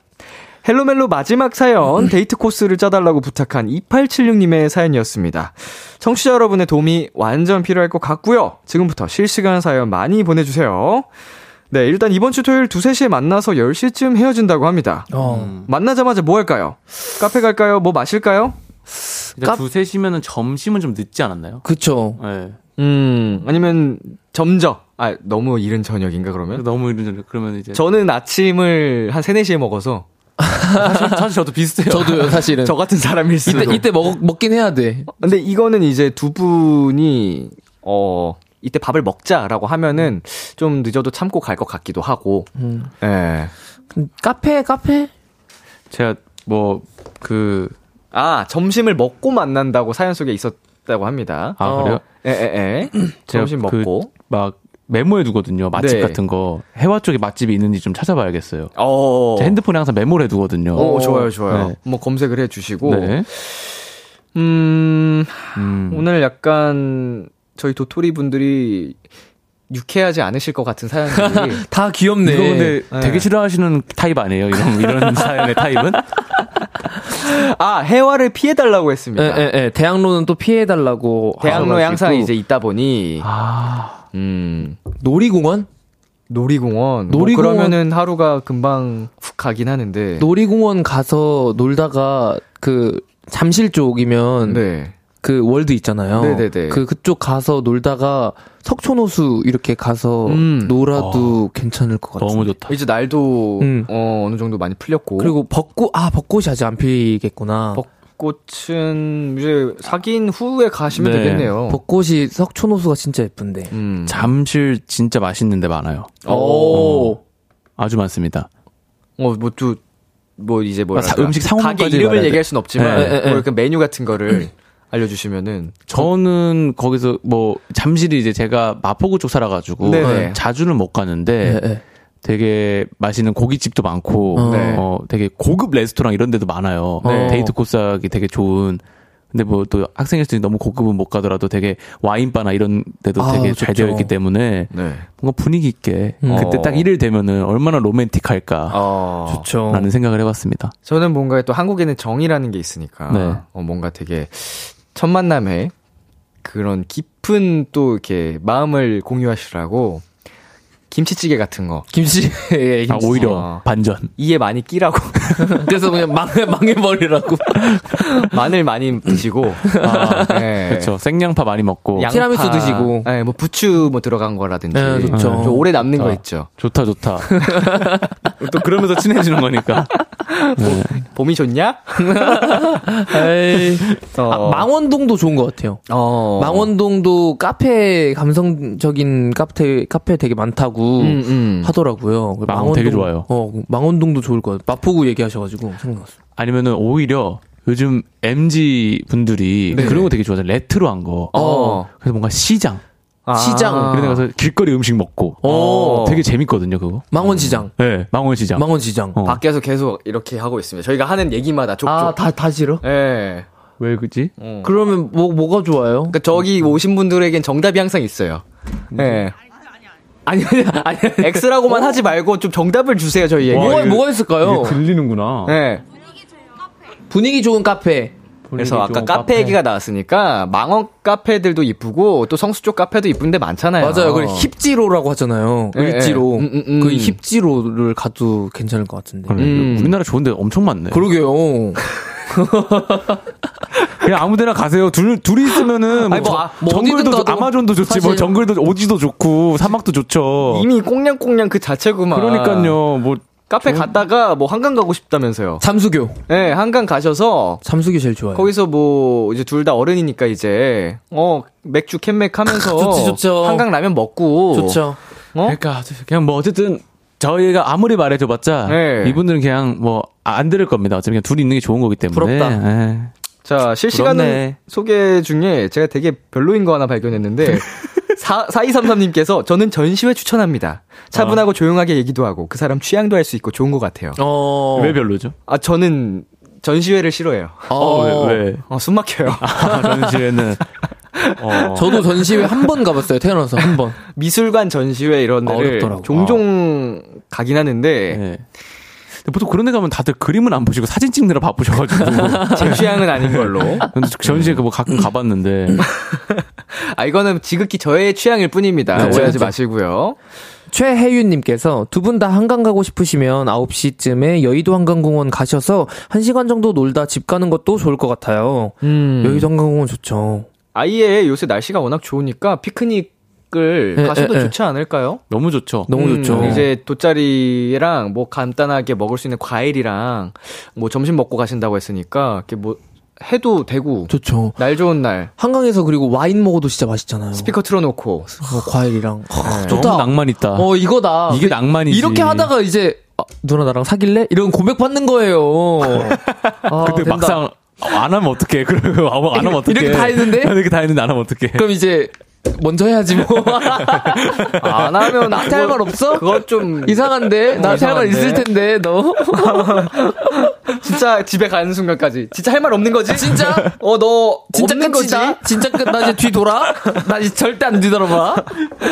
[0.68, 5.54] 헬로멜로 마지막 사연, 데이트 코스를 짜달라고 부탁한 2876님의 사연이었습니다.
[6.00, 8.58] 청취자 여러분의 도움이 완전 필요할 것 같고요.
[8.66, 11.04] 지금부터 실시간 사연 많이 보내주세요.
[11.70, 15.06] 네, 일단 이번 주 토요일 2, 3시에 만나서 10시쯤 헤어진다고 합니다.
[15.14, 15.64] 어.
[15.68, 16.76] 만나자마자 뭐 할까요?
[17.20, 17.80] 카페 갈까요?
[17.80, 18.54] 뭐 마실까요?
[19.38, 21.62] 일단 깝- 두세 시면은 점심은 좀 늦지 않았나요?
[21.64, 22.18] 그쵸.
[22.22, 22.52] 네.
[22.80, 23.98] 음, 아니면
[24.32, 24.82] 점저.
[24.98, 26.64] 아, 너무 이른 저녁인가 그러면?
[26.64, 30.06] 너무 이런 그러면 이제 저는 아침을 한 3, 4시에 먹어서
[30.40, 31.90] 사실, 사실 저도 비슷해요.
[31.92, 32.64] 저도요, 사실은.
[32.66, 33.62] 저 같은 사람일 수도.
[33.64, 35.04] 이때, 이때 먹, 먹긴 해야 돼.
[35.22, 37.50] 근데 이거는 이제 두 분이
[37.82, 38.36] 어
[38.66, 40.22] 이때 밥을 먹자라고 하면은
[40.58, 42.44] 좀 늦어도 참고 갈 것 같기도 하고.
[42.56, 42.84] 음.
[43.04, 43.48] 예.
[44.22, 45.08] 카페, 카페?
[45.90, 46.82] 제가 뭐
[47.22, 47.70] 그
[48.12, 51.56] 아, 점심을 먹고 만난다고 사연 속에 있었다고 합니다.
[51.58, 51.84] 아, 어.
[51.84, 52.00] 그래요?
[52.26, 52.90] 예, 예, 예.
[53.28, 54.12] 점심 그 먹고.
[54.28, 55.70] 막 메모해 두거든요.
[55.70, 56.02] 맛집 네.
[56.02, 56.62] 같은 거.
[56.78, 58.70] 해화 쪽에 맛집이 있는지 좀 찾아봐야겠어요.
[58.78, 59.36] 어.
[59.40, 60.76] 제 핸드폰에 항상 메모를 해 두거든요.
[60.76, 61.70] 오, 좋아요, 좋아요.
[61.70, 61.76] 네.
[61.84, 62.96] 뭐 검색을 해 주시고.
[62.96, 63.24] 네.
[64.38, 65.24] 음,
[65.58, 65.92] 음.
[65.96, 67.28] 오늘 약간
[67.58, 68.96] 저희 도토리 분들이
[69.74, 72.34] 유쾌하지 않으실 것 같은 사연들이 다 귀엽네.
[72.34, 73.00] 이거 근데 네.
[73.00, 74.48] 되게 싫어하시는 타입 아니에요?
[74.50, 75.92] 이런 이런 사연의 타입은?
[77.58, 79.24] 아 해화를 피해 달라고 했습니다.
[79.24, 79.70] 예, 예, 예.
[79.72, 81.38] 대학로는 또 피해달라고.
[81.42, 81.84] 대학로에.
[81.84, 85.66] 항상 이제 있다 보니 아, 음 놀이공원?
[86.28, 87.56] 놀이공원 놀이공원.
[87.56, 93.00] 뭐 그러면은 하루가 금방 훅 가긴 하는데 놀이공원 가서 놀다가 그
[93.30, 94.94] 잠실 쪽이면 네
[95.26, 96.22] 그 월드 있잖아요.
[96.22, 96.70] 네네네.
[96.70, 100.66] 그 그쪽 가서 놀다가 석촌호수 이렇게 가서 음.
[100.68, 102.30] 놀아도 괜찮을 것 같아요.
[102.30, 102.70] 너무 좋다.
[102.72, 103.86] 이제 날도 음.
[103.90, 107.74] 어, 어느 정도 많이 풀렸고 그리고 벚꽃 아 벚꽃이 아직 안 피겠구나.
[108.18, 111.18] 벚꽃은 이제 사귄 후에 가시면 네.
[111.24, 111.70] 되겠네요.
[111.72, 113.64] 벚꽃이 석촌호수가 진짜 예쁜데.
[113.72, 114.06] 음.
[114.08, 116.06] 잠실 진짜 맛있는 데 많아요.
[116.28, 117.18] 오.
[117.76, 118.50] 아주 많습니다.
[119.18, 119.76] 어 뭐또뭐
[120.36, 122.24] 뭐 이제 사- 음식 상호명까지 가게 이름을.
[122.26, 123.22] 얘기할 순 없지만 네.
[123.22, 124.50] 뭐 이렇게 메뉴 같은 거를
[124.96, 130.34] 알려주시면은 저는 거기서 뭐 잠실이 이제 제가 마포구 쪽 살아가지고 네네.
[130.34, 131.82] 자주는 못 가는데 예, 예.
[132.22, 134.50] 되게 맛있는 고깃집도 많고 어.
[134.52, 134.76] 네.
[134.78, 137.02] 어, 되게 고급 레스토랑 이런 데도 많아요.
[137.06, 137.28] 네.
[137.28, 138.80] 데이트 코스하기 되게 좋은.
[139.32, 143.50] 근데 뭐 또 학생일 때 너무 고급은 못 가더라도 되게 와인바나 이런 데도 아, 되게
[143.50, 143.66] 좋죠.
[143.66, 144.94] 잘 되어 있기 때문에 네.
[145.22, 146.38] 뭔가 분위기 있게 음.
[146.38, 149.34] 그때 딱 일일 되면은 얼마나 로맨틱할까 어.
[149.36, 149.72] 좋죠.
[149.74, 150.72] 라는 생각을 해봤습니다.
[150.84, 153.34] 저는 뭔가 또 한국에는 정이라는 게 있으니까 네.
[153.52, 154.30] 어, 뭔가 되게
[154.96, 155.70] 첫 만남에
[156.42, 160.02] 그런 깊은 또 이렇게 마음을 공유하시라고
[160.96, 161.84] 김치찌개 같은 거.
[161.92, 163.06] 김치, 예, 아, 김치.
[163.06, 163.62] 오히려 어.
[163.66, 163.98] 반전.
[164.16, 164.98] 이에 많이 끼라고.
[165.68, 167.36] 그래서 그냥 망해, 망해버리라고.
[168.32, 169.54] 마늘 많이 드시고.
[169.84, 170.70] 아, 네.
[170.70, 170.98] 그렇죠.
[170.98, 172.02] 생양파 많이 먹고.
[172.02, 173.04] 양파, 티라미수 드시고.
[173.06, 174.74] 네, 뭐 부추 뭐 들어간 거라든지.
[174.74, 175.18] 네, 좋죠.
[175.44, 176.14] 좀 오래 남는 거 아.
[176.14, 176.48] 있죠.
[176.56, 177.20] 좋다, 좋다.
[178.54, 179.86] 또 그러면서 친해지는 거니까.
[181.16, 181.76] 봄이 좋냐?
[183.16, 183.78] 에이.
[184.18, 184.32] 어.
[184.32, 185.80] 아, 망원동도 좋은 것 같아요.
[185.92, 186.40] 어.
[186.42, 191.62] 망원동도 카페 감성적인 카페 카페 되게 많다고 음, 음.
[191.66, 192.38] 하더라고요.
[192.48, 193.26] 망원 되게 좋아요.
[193.30, 194.64] 어, 망원동도 좋을 것 같아요.
[194.68, 196.14] 마포구 얘기하셔가지고 생각났어.
[196.36, 199.86] 아니면은 오히려 요즘 MG 분들이 네.
[199.86, 200.54] 그런 거 되게 좋아하잖아요.
[200.54, 201.30] 레트로한 거.
[201.34, 201.88] 어.
[202.00, 202.80] 그래서 뭔가 시장.
[203.26, 203.36] 아.
[203.36, 203.92] 시장.
[203.92, 205.38] 그런 데 가서 길거리 음식 먹고.
[205.42, 206.06] 어.
[206.08, 207.02] 되게 재밌거든요, 그거.
[207.10, 207.72] 망원시장.
[207.78, 208.60] 네, 망원시장.
[208.60, 209.14] 망원시장.
[209.16, 209.24] 어.
[209.24, 210.86] 밖에서 계속 이렇게 하고 있습니다.
[210.86, 211.90] 저희가 하는 얘기마다 족족.
[211.90, 212.80] 아, 다, 다 싫어?
[212.86, 213.46] 예.
[213.80, 214.30] 왜 그지?
[214.38, 214.62] 어.
[214.66, 216.04] 그러면 뭐, 뭐가 좋아요?
[216.04, 218.44] 그러니까 저기 오신 분들에겐 정답이 항상 있어요.
[219.00, 219.34] 예.
[220.26, 223.58] 아니, 아니, 아니, X라고만 하지 말고 좀 정답을 주세요, 저희에게.
[223.60, 224.64] 뭐가, 이게- 뭐가 있을까요?
[224.64, 225.46] 들리는구나.
[225.50, 225.82] 예.
[227.10, 228.12] 분위기 좋은 카페.
[228.50, 233.90] 그래서 아까 카페, 얘기가 나왔으니까 망원 카페들도 이쁘고 또 성수 쪽 카페도 이쁜데 많잖아요.
[233.90, 234.14] 맞아요.
[234.14, 235.72] 그 힙지로라고 하잖아요.
[235.78, 236.36] 예, 을지로.
[236.36, 236.40] 예.
[236.46, 236.80] 음, 음, 음.
[236.80, 239.34] 그 힙지로를 가도 괜찮을 것 같은데.
[239.34, 239.78] 음.
[239.80, 240.92] 우리나라 좋은데 엄청 많네.
[240.92, 241.34] 그러게요.
[244.06, 244.90] 그냥 아무데나 가세요.
[244.90, 248.62] 둘 둘이 있으면은 뭐, 아니, 뭐, 아, 뭐 정글도 가도 아마존도 좋지, 뭐 사실- 정글도
[248.62, 250.60] 오지도 좋고 사막도 좋죠.
[250.64, 252.20] 이미 꽁냥꽁냥 그 자체구만.
[252.20, 252.98] 그러니까요.
[252.98, 253.16] 뭐
[253.48, 255.60] 카페 갔다가 뭐 한강 가고 싶다면서요.
[255.62, 256.10] 잠수교.
[256.32, 258.36] 예, 한강 가셔서 잠수교 제일 좋아요.
[258.36, 263.46] 거기서 뭐 이제 둘 다 어른이니까 이제 어 맥주 캔맥 하면서 좋지, 좋죠.
[263.46, 264.96] 한강 라면 먹고 좋죠.
[265.36, 265.42] 어?
[265.42, 266.80] 그러니까 그냥 뭐 어쨌든
[267.20, 269.04] 저희가 아무리 말해줘봤자 네.
[269.08, 270.98] 이분들은 그냥 뭐 안 들을 겁니다.
[270.98, 272.16] 어차피 그냥 둘이 있는 게 좋은 거기 때문에.
[272.40, 272.52] 부럽다.
[272.68, 273.00] 예.
[273.46, 274.58] 자, 실시간 부럽네.
[274.68, 277.58] 소개 중에 제가 되게 별로인 거 하나 발견했는데
[278.18, 280.84] 4, 4233님께서 저는 전시회 추천합니다.
[281.12, 284.12] 차분하고 조용하게 얘기도 하고 그 사람 취향도 알 수 있고 좋은 것 같아요.
[284.20, 284.80] 어.
[284.82, 285.34] 왜 별로죠?
[285.46, 286.24] 아, 저는
[286.64, 287.50] 전시회를 싫어해요.
[287.70, 288.58] 어, 왜, 왜?
[288.68, 289.30] 어, 숨 막혀요.
[289.40, 290.56] 아, 전시회는
[291.42, 291.76] 어.
[291.78, 293.20] 저도 전시회 한 번 가봤어요.
[293.20, 293.94] 태어나서 한 번.
[294.16, 296.02] 미술관 전시회 이런 데를 어렵더라고.
[296.02, 298.38] 종종 가긴 하는데 네.
[299.26, 302.56] 근데 보통 그런 데 가면 다들 그림은 안 보시고 사진 찍느라 바쁘셔가지고.
[302.58, 303.60] 제 취향은 아닌 걸로.
[303.92, 305.76] 근데 전시회 그뭐 가끔 가봤는데.
[306.96, 308.98] 아, 이거는 지극히 저의 취향일 뿐입니다.
[308.98, 309.46] 그렇죠, 오해하지 그렇죠.
[309.46, 310.16] 마시고요.
[310.72, 317.26] 최혜윤님께서 두 분 다 한강 가고 싶으시면 9시쯤에 여의도 한강공원 가셔서 1시간 정도 놀다 집
[317.26, 318.74] 가는 것도 좋을 것 같아요.
[318.84, 319.24] 음.
[319.26, 320.46] 여의도 한강공원 좋죠.
[320.74, 323.15] 아예 요새 날씨가 워낙 좋으니까 피크닉
[323.56, 324.44] 을 예, 가셔도 예, 예.
[324.44, 325.20] 좋지 않을까요?
[325.30, 325.86] 너무 좋죠.
[325.88, 326.46] 너무 음, 좋죠.
[326.46, 330.34] 이제 돗자리랑 뭐 간단하게 먹을 수 있는 과일이랑
[330.74, 332.76] 뭐 점심 먹고 가신다고 했으니까 이렇게 뭐
[333.32, 334.52] 해도 되고 좋죠.
[334.58, 337.34] 날 좋은 날 한강에서 그리고 와인 먹어도 진짜 맛있잖아요.
[337.34, 339.24] 스피커 틀어놓고 어, 과일이랑.
[339.30, 339.98] 아, 너무 좋다.
[339.98, 340.54] 낭만 있다.
[340.60, 341.32] 어, 이거다.
[341.36, 341.98] 이게 낭만이지.
[341.98, 344.28] 이렇게 하다가 이제 아, 누나 나랑 사귈래?
[344.32, 345.80] 이런 고백 받는 거예요.
[346.64, 347.16] 아, 근데 된다.
[347.16, 347.50] 막상
[347.82, 348.64] 안 하면 어떡해.
[348.66, 349.72] 그러면 안 하면 어떡해.
[349.80, 350.40] 이렇게 다 했는데?
[350.46, 351.54] 이렇게 다 했는데 안 하면 어떡해.
[351.54, 352.10] 그럼 이제
[352.62, 353.26] 먼저 해야지 뭐.
[354.62, 356.20] 안 하면 나한테 할 말 없어?
[356.20, 357.58] 그건 좀 이상한데?
[357.58, 358.08] 나한테 할 말?
[358.08, 359.14] 있을 텐데, 너?
[360.82, 363.16] 진짜 집에 가는 순간까지 진짜 할 말 없는 거지?
[363.18, 363.54] 진짜?
[363.80, 365.40] 어 너 진짜 없는 끝이다?
[365.44, 365.84] 진짜 끝?
[365.90, 366.74] 나 이제 뒤 돌아?
[367.08, 368.36] 나 이제 절대 안 뒤돌아봐.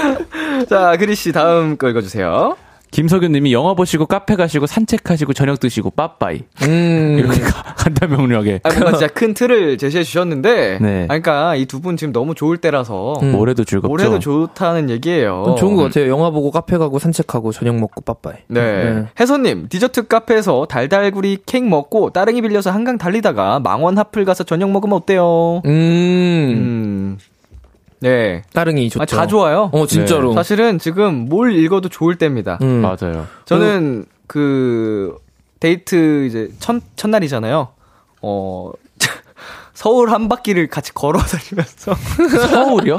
[0.69, 2.55] 자 그리 씨 다음 거 읽어주세요.
[2.93, 6.41] 김석윤 님이 영화 보시고 카페 가시고 산책하시고 저녁 드시고 빠빠이.
[6.61, 7.15] 음.
[7.17, 8.59] 이렇게 가- 간단 명료하게.
[8.63, 11.03] 아, 뭔가 진짜 큰 틀을 제시해 주셨는데, 네.
[11.05, 13.33] 아, 그러니까 이 두 분 지금 너무 좋을 때라서 음.
[13.35, 13.91] 올해도 즐겁죠.
[13.91, 15.55] 올해도 좋다는 얘기예요.
[15.57, 16.07] 좋은 것 같아요.
[16.07, 18.35] 영화 보고 카페 가고 산책하고 저녁 먹고 빠빠이.
[18.47, 18.61] 네.
[18.61, 19.05] 네.
[19.19, 24.95] 혜선님, 디저트 카페에서 달달구리 케이크 먹고 따릉이 빌려서 한강 달리다가 망원 하플 가서 저녁 먹으면
[24.97, 25.61] 어때요?
[25.65, 25.71] 음.
[25.71, 27.17] 음.
[28.03, 28.43] 네.
[28.53, 29.01] 따릉이 좋죠.
[29.01, 29.69] 아, 다 좋아요.
[29.71, 30.33] 어, 진짜로.
[30.33, 32.59] 사실은 지금 뭘 읽어도 좋을 때입니다.
[32.61, 32.81] 음.
[32.81, 33.27] 맞아요.
[33.45, 35.17] 저는 그
[35.59, 37.69] 데이트 이제 첫 첫날이잖아요.
[38.21, 38.71] 어
[39.73, 41.95] 서울 한 바퀴를 같이 걸어 다니면서
[42.51, 42.97] 서울이요?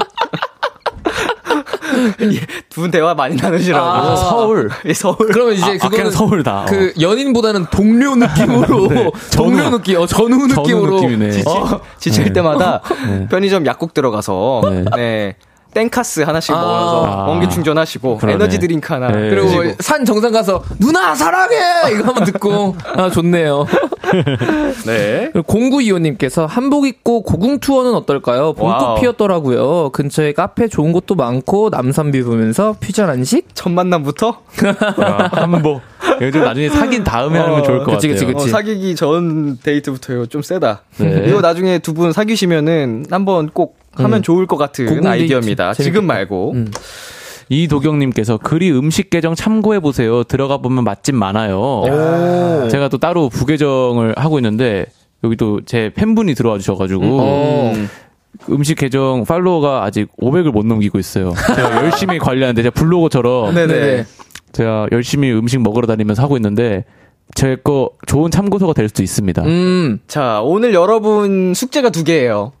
[2.69, 3.85] 두분 대화 많이 나누시라고.
[3.85, 4.69] 아, 서울.
[4.85, 5.17] 예, 서울.
[5.17, 6.65] 그러면 이제 아, 아, 그거는 서울다.
[6.67, 11.31] 그 연인보다는 동료 느낌으로 동료 느낌, 어, 전후 전후 느낌으로 느낌이네.
[11.31, 13.27] 지치, 어, 지칠 때마다 네.
[13.29, 14.85] 편의점 약국 들어가서 네.
[14.95, 15.35] 네.
[15.79, 16.59] 땡카스 하나씩 아.
[16.59, 17.25] 먹어서 아.
[17.27, 18.33] 원기 충전하시고 그러네.
[18.35, 19.29] 에너지 드링크 하나 네.
[19.29, 19.75] 그리고 드시고.
[19.81, 21.57] 산 정상 가서 누나 사랑해
[21.93, 23.67] 이거 한번 듣고 아 좋네요.
[24.87, 25.31] 네.
[25.33, 28.53] 0925님께서 한복 입고 고궁 투어는 어떨까요?
[28.53, 29.01] 봄꽃.
[29.01, 29.89] 피었더라고요.
[29.89, 33.49] 근처에 카페 좋은 곳도 많고 남산뷰 보면서 퓨전 한식.
[33.53, 34.41] 첫 만남부터
[34.97, 35.81] 아, 한복.
[36.21, 38.27] 요즘 나중에 사귄 다음에 하는 건 좋을 것 그치, 같아요.
[38.27, 38.49] 그치, 그치.
[38.49, 40.81] 어, 사귀기 전 데이트부터 이거 좀 세다.
[40.97, 41.25] 네.
[41.27, 44.23] 이거 나중에 두 분 사귀시면은 한번 꼭 하면 음.
[44.23, 45.05] 좋을 것 같은.
[45.05, 45.73] 아이디어입니다.
[45.73, 45.83] 재밌겠다.
[45.83, 46.51] 지금 말고.
[46.53, 46.71] 음.
[47.49, 50.23] 이도경님께서 글이 음식 계정 참고해 보세요.
[50.23, 51.83] 들어가 보면 맛집 많아요.
[52.71, 54.85] 제가 또 따로 부계정을 하고 있는데
[55.23, 57.73] 여기 또 제 팬분이 들어와 주셔가지고 어.
[58.49, 61.33] 음식 계정 팔로워가 아직 500을 못 넘기고 있어요.
[61.55, 64.05] 제가 열심히 관리하는데 제가 블로거처럼 네네.
[64.51, 66.83] 제가 열심히 음식 먹으러 다니면서 하고 있는데
[67.35, 69.43] 제 거 좋은 참고서가 될 수도 있습니다.
[69.43, 72.51] 음, 자, 오늘 여러분 숙제가 두 개예요.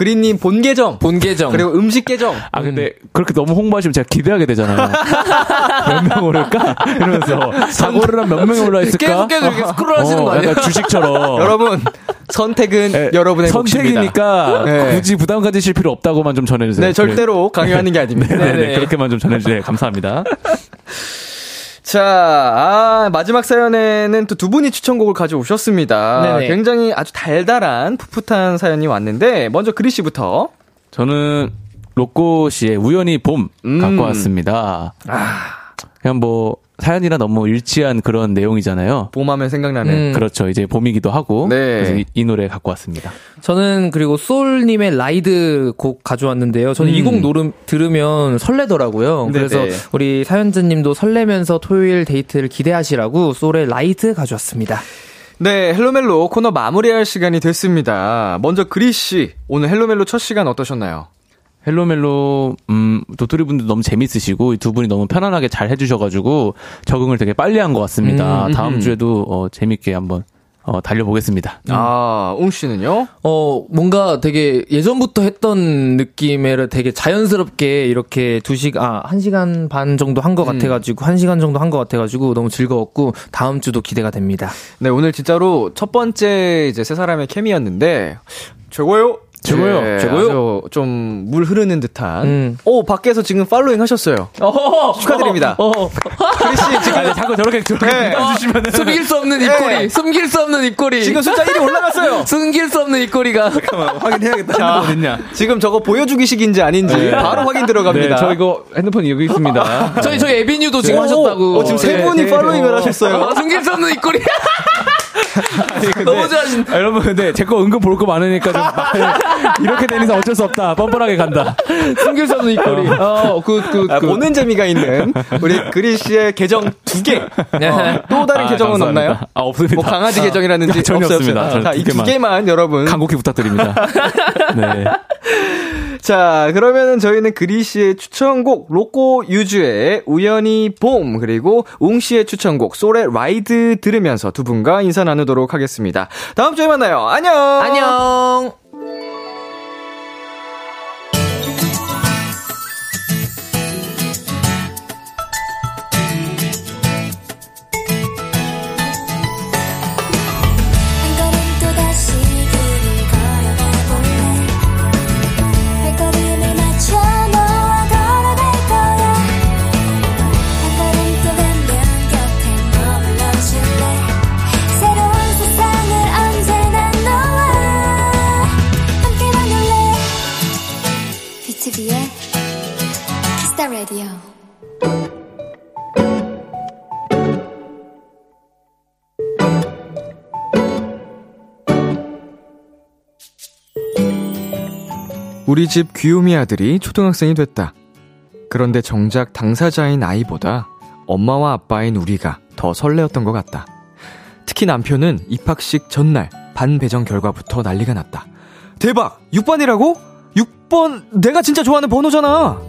[0.00, 0.98] 그린님 본 계정.
[0.98, 1.52] 본 계정.
[1.52, 2.34] 그리고 음식 계정.
[2.52, 4.88] 아 근데 그렇게 너무 홍보하시면 제가 기대하게 되잖아요.
[5.92, 6.74] 몇 명 오를까?
[6.96, 9.26] 이러면서 사고를 한 몇 명이 올라 있을까?
[9.26, 10.54] 계속 계속 이렇게 스크롤 하시는 거 아니에요?
[10.54, 11.36] 주식처럼.
[11.44, 11.82] 여러분,
[12.30, 13.50] 선택은 예, 여러분의.
[13.50, 14.94] 선택이니까 네.
[14.94, 16.86] 굳이 부담 가지실 필요 없다고만 좀 전해주세요.
[16.86, 18.36] 네, 절대로 강요하는 게 아닙니다.
[18.36, 18.74] 네, 네, 네네.
[18.76, 19.60] 그렇게만 좀 전해주세요.
[19.60, 20.24] 감사합니다.
[21.90, 26.22] 자, 아, 마지막 사연에는 또 두 분이 추천곡을 가져오셨습니다.
[26.22, 26.46] 네네.
[26.48, 30.50] 굉장히 아주 달달한, 풋풋한 사연이 왔는데, 먼저 그리 씨부터.
[30.92, 31.50] 저는
[31.96, 33.80] 로꼬 씨의 우연히 봄 음.
[33.80, 34.94] 갖고 왔습니다.
[36.00, 39.10] 그냥 뭐 사연이랑 너무 일치한 그런 내용이잖아요.
[39.12, 39.92] 봄하면 생각나는.
[39.92, 40.12] 음.
[40.12, 40.48] 그렇죠.
[40.48, 41.46] 이제 봄이기도 하고.
[41.48, 41.56] 네.
[41.56, 43.10] 그래서 이, 이 노래 갖고 왔습니다.
[43.40, 46.74] 저는 그리고 쏠님의 RIDE 곡 가져왔는데요.
[46.74, 49.26] 저는 이 곡 노래 들으면 설레더라고요.
[49.26, 49.32] 음.
[49.32, 49.48] 네네.
[49.48, 54.80] 그래서 우리 사연자님도 설레면서 토요일 데이트를 기대하시라고 쏠의 RIDE 가져왔습니다.
[55.38, 58.38] 네, 헬로멜로 코너 마무리할 시간이 됐습니다.
[58.42, 61.06] 먼저 그리 씨, 오늘 헬로멜로 첫 시간 어떠셨나요?
[61.66, 66.54] 헬로멜로 음 도토리 분들 너무 재밌으시고 이 두 분이 너무 편안하게 잘 해주셔가지고
[66.84, 68.46] 적응을 되게 빨리 한 것 같습니다.
[68.46, 68.80] 음, 다음 음.
[68.80, 70.24] 주에도 어, 재밌게 한번
[70.62, 71.62] 어, 달려보겠습니다.
[71.70, 73.06] 아, 웅 씨는요?
[73.24, 79.96] 어, 뭔가 되게 예전부터 했던 느낌의 되게 자연스럽게 이렇게 두 시간, 아, 한 시간 반
[79.96, 84.10] 정도 한 것 같아가지고, 한 시간 정도 한 것 같아가지고 너무 즐거웠고, 다음 주도 기대가
[84.10, 84.50] 됩니다.
[84.80, 88.18] 네, 오늘 진짜로 첫 번째 이제 세 사람의 케미였는데,
[88.68, 89.18] 최고요?
[89.42, 89.80] 최고요.
[89.80, 90.62] 네, 최고요.
[90.70, 92.24] 좀물 흐르는 듯한.
[92.26, 92.58] 음.
[92.64, 94.28] 오, 밖에서 지금 팔로잉 하셨어요.
[95.00, 95.56] 축하드립니다.
[95.56, 98.14] 그리 씨, 지금, 아니, 자꾸 저렇게 저렇게 네.
[98.34, 99.46] 주시면은 숨길 수 없는 네.
[99.46, 101.04] 입꼬리, 숨길 수 없는 입꼬리.
[101.04, 102.24] 지금 숫자 1이 올라갔어요.
[102.26, 103.50] 숨길 수 없는 입꼬리가.
[104.00, 104.52] 확인해야겠다.
[104.54, 105.18] 자, 어딨냐?
[105.32, 107.10] 지금 저거 보여주기식인지 아닌지 네.
[107.10, 108.14] 바로 확인 들어갑니다.
[108.14, 110.00] 네, 저 이거 핸드폰 여기 있습니다.
[110.02, 111.58] 저희, 저희 ABNEW도 지금 오, 하셨다고.
[111.58, 112.04] 어, 지금 세 네.
[112.04, 113.32] 분이 팔로잉을 어, 하셨어요.
[113.36, 114.20] 숨길 수 없는 입꼬리.
[116.04, 116.64] 너무 잘하신.
[116.68, 119.14] 아, 여러분 근데 제 거 은근 볼 거 많으니까 좀 말-
[119.62, 120.74] 이렇게 되는 이상 어쩔 수 없다.
[120.74, 121.54] 뻔뻔하게 간다.
[122.02, 122.88] 숨길 수 없는 입꼬리.
[122.88, 124.06] 어, good, good, 아, good.
[124.06, 125.12] 보는 재미가 있는
[125.42, 127.16] 우리 그리 씨의 계정 두 개.
[127.16, 128.86] 어, 또 다른 아, 계정은 감사합니다.
[128.86, 129.18] 없나요?
[129.34, 129.74] 아 없습니다.
[129.76, 131.70] 뭐 강아지 계정이라든지 전혀 없어요, 없습니다.
[131.72, 132.06] 두이두 개만.
[132.06, 132.84] 개만 여러분.
[132.84, 133.74] 간곡히 부탁드립니다.
[134.56, 134.84] 네.
[136.00, 143.08] 자, 그러면은 저희는 그리 씨의 추천곡 로꼬 유주의 우연히 봄 그리고 웅 씨의 추천곡 솔의
[143.12, 145.69] 라이드 들으면서 두 분과 인사 나누도록 하겠습니다.
[146.34, 147.06] 다음 주에 만나요.
[147.08, 147.34] 안녕.
[147.34, 148.69] 안녕.
[195.50, 197.74] 우리 집 귀요미 아들이 초등학생이 됐다.
[198.48, 200.68] 그런데 정작 당사자인 아이보다
[201.08, 203.66] 엄마와 아빠인 우리가 더 설레었던 것 같다.
[204.46, 208.26] 특히 남편은 입학식 전날 반 배정 결과부터 난리가 났다.
[208.78, 209.18] 대박!
[209.32, 209.98] 6번이라고?
[210.36, 212.60] 6번 내가 진짜 좋아하는 번호잖아!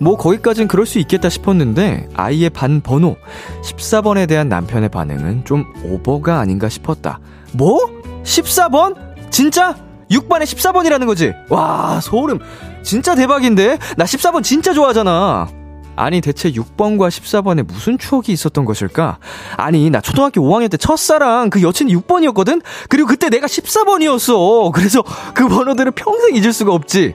[0.00, 3.16] 뭐 거기까진 그럴 수 있겠다 싶었는데 아이의 반 번호
[3.64, 7.18] 14번에 대한 남편의 반응은 좀 오버가 아닌가 싶었다.
[7.54, 7.80] 뭐?
[8.22, 9.32] 14번?
[9.32, 9.74] 진짜?
[10.10, 11.32] 6반에 14번이라는 거지?
[11.48, 12.38] 와, 소름.
[12.82, 13.78] 진짜 대박인데?
[13.96, 15.48] 나 14번 진짜 좋아하잖아.
[15.96, 19.18] 아니, 대체 6번과 14번에 무슨 추억이 있었던 것일까?
[19.56, 22.62] 아니, 나 초등학교 5학년 때 첫사랑 그 여친이 6번이었거든?
[22.88, 24.72] 그리고 그때 내가 14번이었어.
[24.72, 27.14] 그래서 그 번호들은 평생 잊을 수가 없지.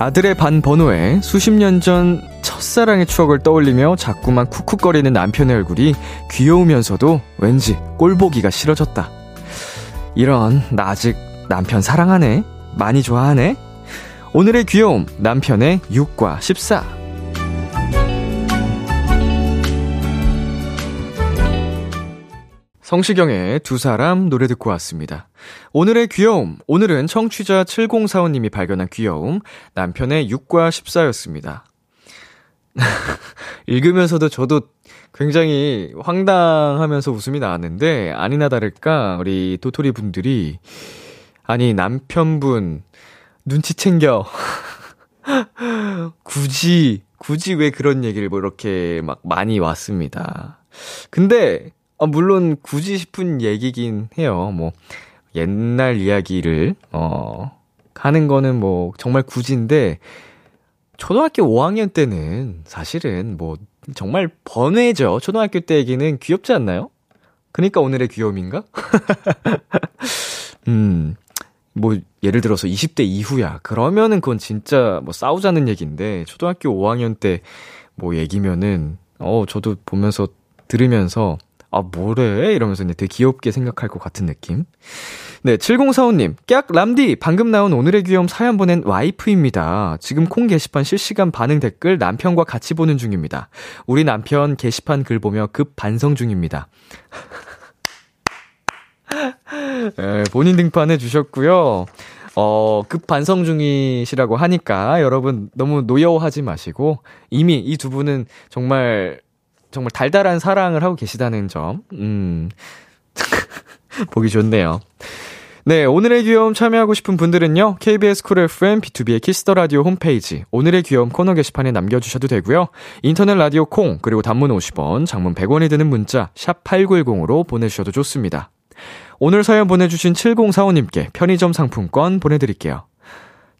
[0.00, 5.94] 아들의 반 번호에 수십 년 전 첫사랑의 추억을 떠올리며 자꾸만 쿡쿡거리는 남편의 얼굴이
[6.30, 9.10] 귀여우면서도 왠지 꼴보기가 싫어졌다.
[10.14, 11.16] 이런, 나 아직
[11.50, 12.42] 남편 사랑하네?
[12.76, 13.56] 많이 좋아하네?
[14.32, 16.99] 오늘의 귀여움, 남편의 6과 14.
[22.90, 25.28] 성시경의 두 사람 노래 듣고 왔습니다.
[25.72, 26.58] 오늘의 귀여움.
[26.66, 29.38] 오늘은 청취자 7045님이 발견한 귀여움.
[29.74, 31.62] 남편의 6과 14였습니다.
[33.68, 34.62] 읽으면서도 저도
[35.14, 40.58] 굉장히 황당하면서 웃음이 나왔는데, 아니나 다를까, 우리 도토리 분들이,
[41.44, 42.82] 아니, 남편분,
[43.44, 44.26] 눈치 챙겨.
[46.24, 50.58] 굳이, 굳이 왜 그런 얘기를 뭐 이렇게 막 많이 왔습니다.
[51.10, 51.70] 근데,
[52.00, 54.50] 아, 물론 굳이 싶은 얘기긴 해요.
[54.54, 54.72] 뭐,
[55.34, 57.52] 옛날 이야기를, 어,
[57.94, 59.98] 하는 거는 뭐, 정말 굳인데,
[60.96, 63.56] 초등학교 5학년 때는 사실은 뭐,
[63.94, 65.20] 정말 번외죠.
[65.20, 66.90] 초등학교 때 얘기는 귀엽지 않나요?
[67.52, 68.64] 그니까 오늘의 귀여움인가?
[70.68, 71.16] 음,
[71.74, 73.60] 뭐, 예를 들어서 20대 이후야.
[73.62, 77.42] 그러면은 그건 진짜 뭐 싸우자는 얘기인데, 초등학교 5학년 때
[77.96, 80.28] 뭐 얘기면은, 어, 저도 보면서,
[80.68, 81.38] 들으면서,
[81.72, 82.52] 아, 뭐래?
[82.54, 84.64] 이러면서 되게 귀엽게 생각할 것 같은 느낌.
[85.42, 86.34] 네, 7045님.
[86.46, 87.16] 깍, 람디.
[87.16, 89.96] 방금 나온 오늘의 귀여움 사연 보낸 와이프입니다.
[90.00, 93.48] 지금 콩 게시판 실시간 반응 댓글 남편과 같이 보는 중입니다.
[93.86, 96.68] 우리 남편 게시판 글 보며 급 반성 중입니다.
[99.96, 101.86] 네, 본인 등판해 주셨고요.
[102.36, 106.98] 어, 급 반성 중이시라고 하니까 여러분 너무 노여워하지 마시고
[107.30, 109.20] 이미 이 두 분은 정말
[109.70, 112.48] 정말 달달한 사랑을 하고 계시다는 점, 음,
[114.12, 114.80] 보기 좋네요.
[115.64, 121.10] 네, 오늘의 귀여움 참여하고 싶은 분들은요, KBS 쿨 FM, B2B의 키스터 라디오 홈페이지, 오늘의 귀여움
[121.10, 122.68] 코너 게시판에 남겨주셔도 되고요.
[123.02, 128.50] 인터넷 라디오 콩, 그리고 단문 50원, 장문 100원이 드는 문자, 샵8910으로 보내주셔도 좋습니다.
[129.18, 132.86] 오늘 사연 보내주신 7045님께 편의점 상품권 보내드릴게요.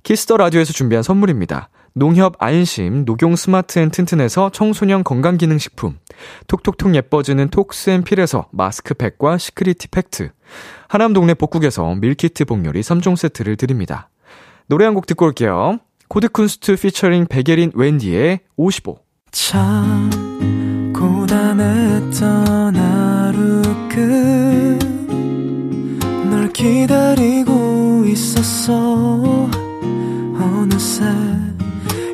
[0.02, 1.68] Kiss the Radio에서 준비한 선물입니다.
[1.94, 5.98] 농협 안심, 녹용 스마트 앤 튼튼에서 청소년 건강기능식품,
[6.46, 10.30] 톡톡톡 예뻐지는 톡스앤필에서 마스크팩과 시크리티 팩트,
[10.88, 14.08] 하남 동네 복국에서 밀키트 복요리 3종 세트를 드립니다.
[14.68, 15.78] 노래 한 곡 듣고 올게요.
[16.08, 18.98] 코드쿤스트 피처링 백예린 웬디의 55.
[19.32, 20.10] 참
[20.94, 23.62] 고단했던 하루
[26.20, 29.48] 끝널 기다리고 있었어
[30.34, 31.04] 어느새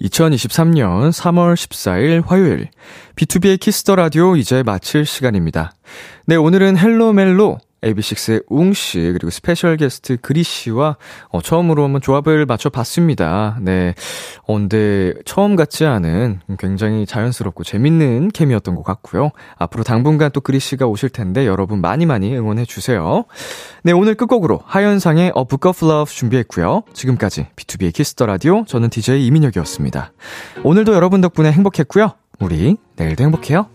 [0.00, 2.68] 2023년 3월 14일 화요일
[3.16, 5.72] B2B의 키스터 라디오 이제 마칠 시간입니다.
[6.26, 7.58] 네, 오늘은 헬로 멜로
[7.92, 10.96] AB6IX의 웅씨, 그리고 special guest 그리씨와
[11.28, 13.58] 어, 처음으로 한번 조합을 맞춰봤습니다.
[13.60, 13.94] 네.
[14.46, 19.30] 어, 근데 처음 같지 않은 굉장히 자연스럽고 재밌는 케미였던 것 같고요.
[19.56, 23.24] 앞으로 당분간 또 그리씨가 오실 텐데 여러분 많이 많이 응원해주세요.
[23.82, 26.82] 네, 오늘 끝곡으로 하현상의 A Book of Love 준비했고요.
[26.92, 30.12] 지금까지 B2B의 키스터 라디오, 저는 DJ 이민혁이었습니다.
[30.64, 32.12] 오늘도 여러분 덕분에 행복했고요.
[32.40, 33.66] 우리 내일도 행복해요.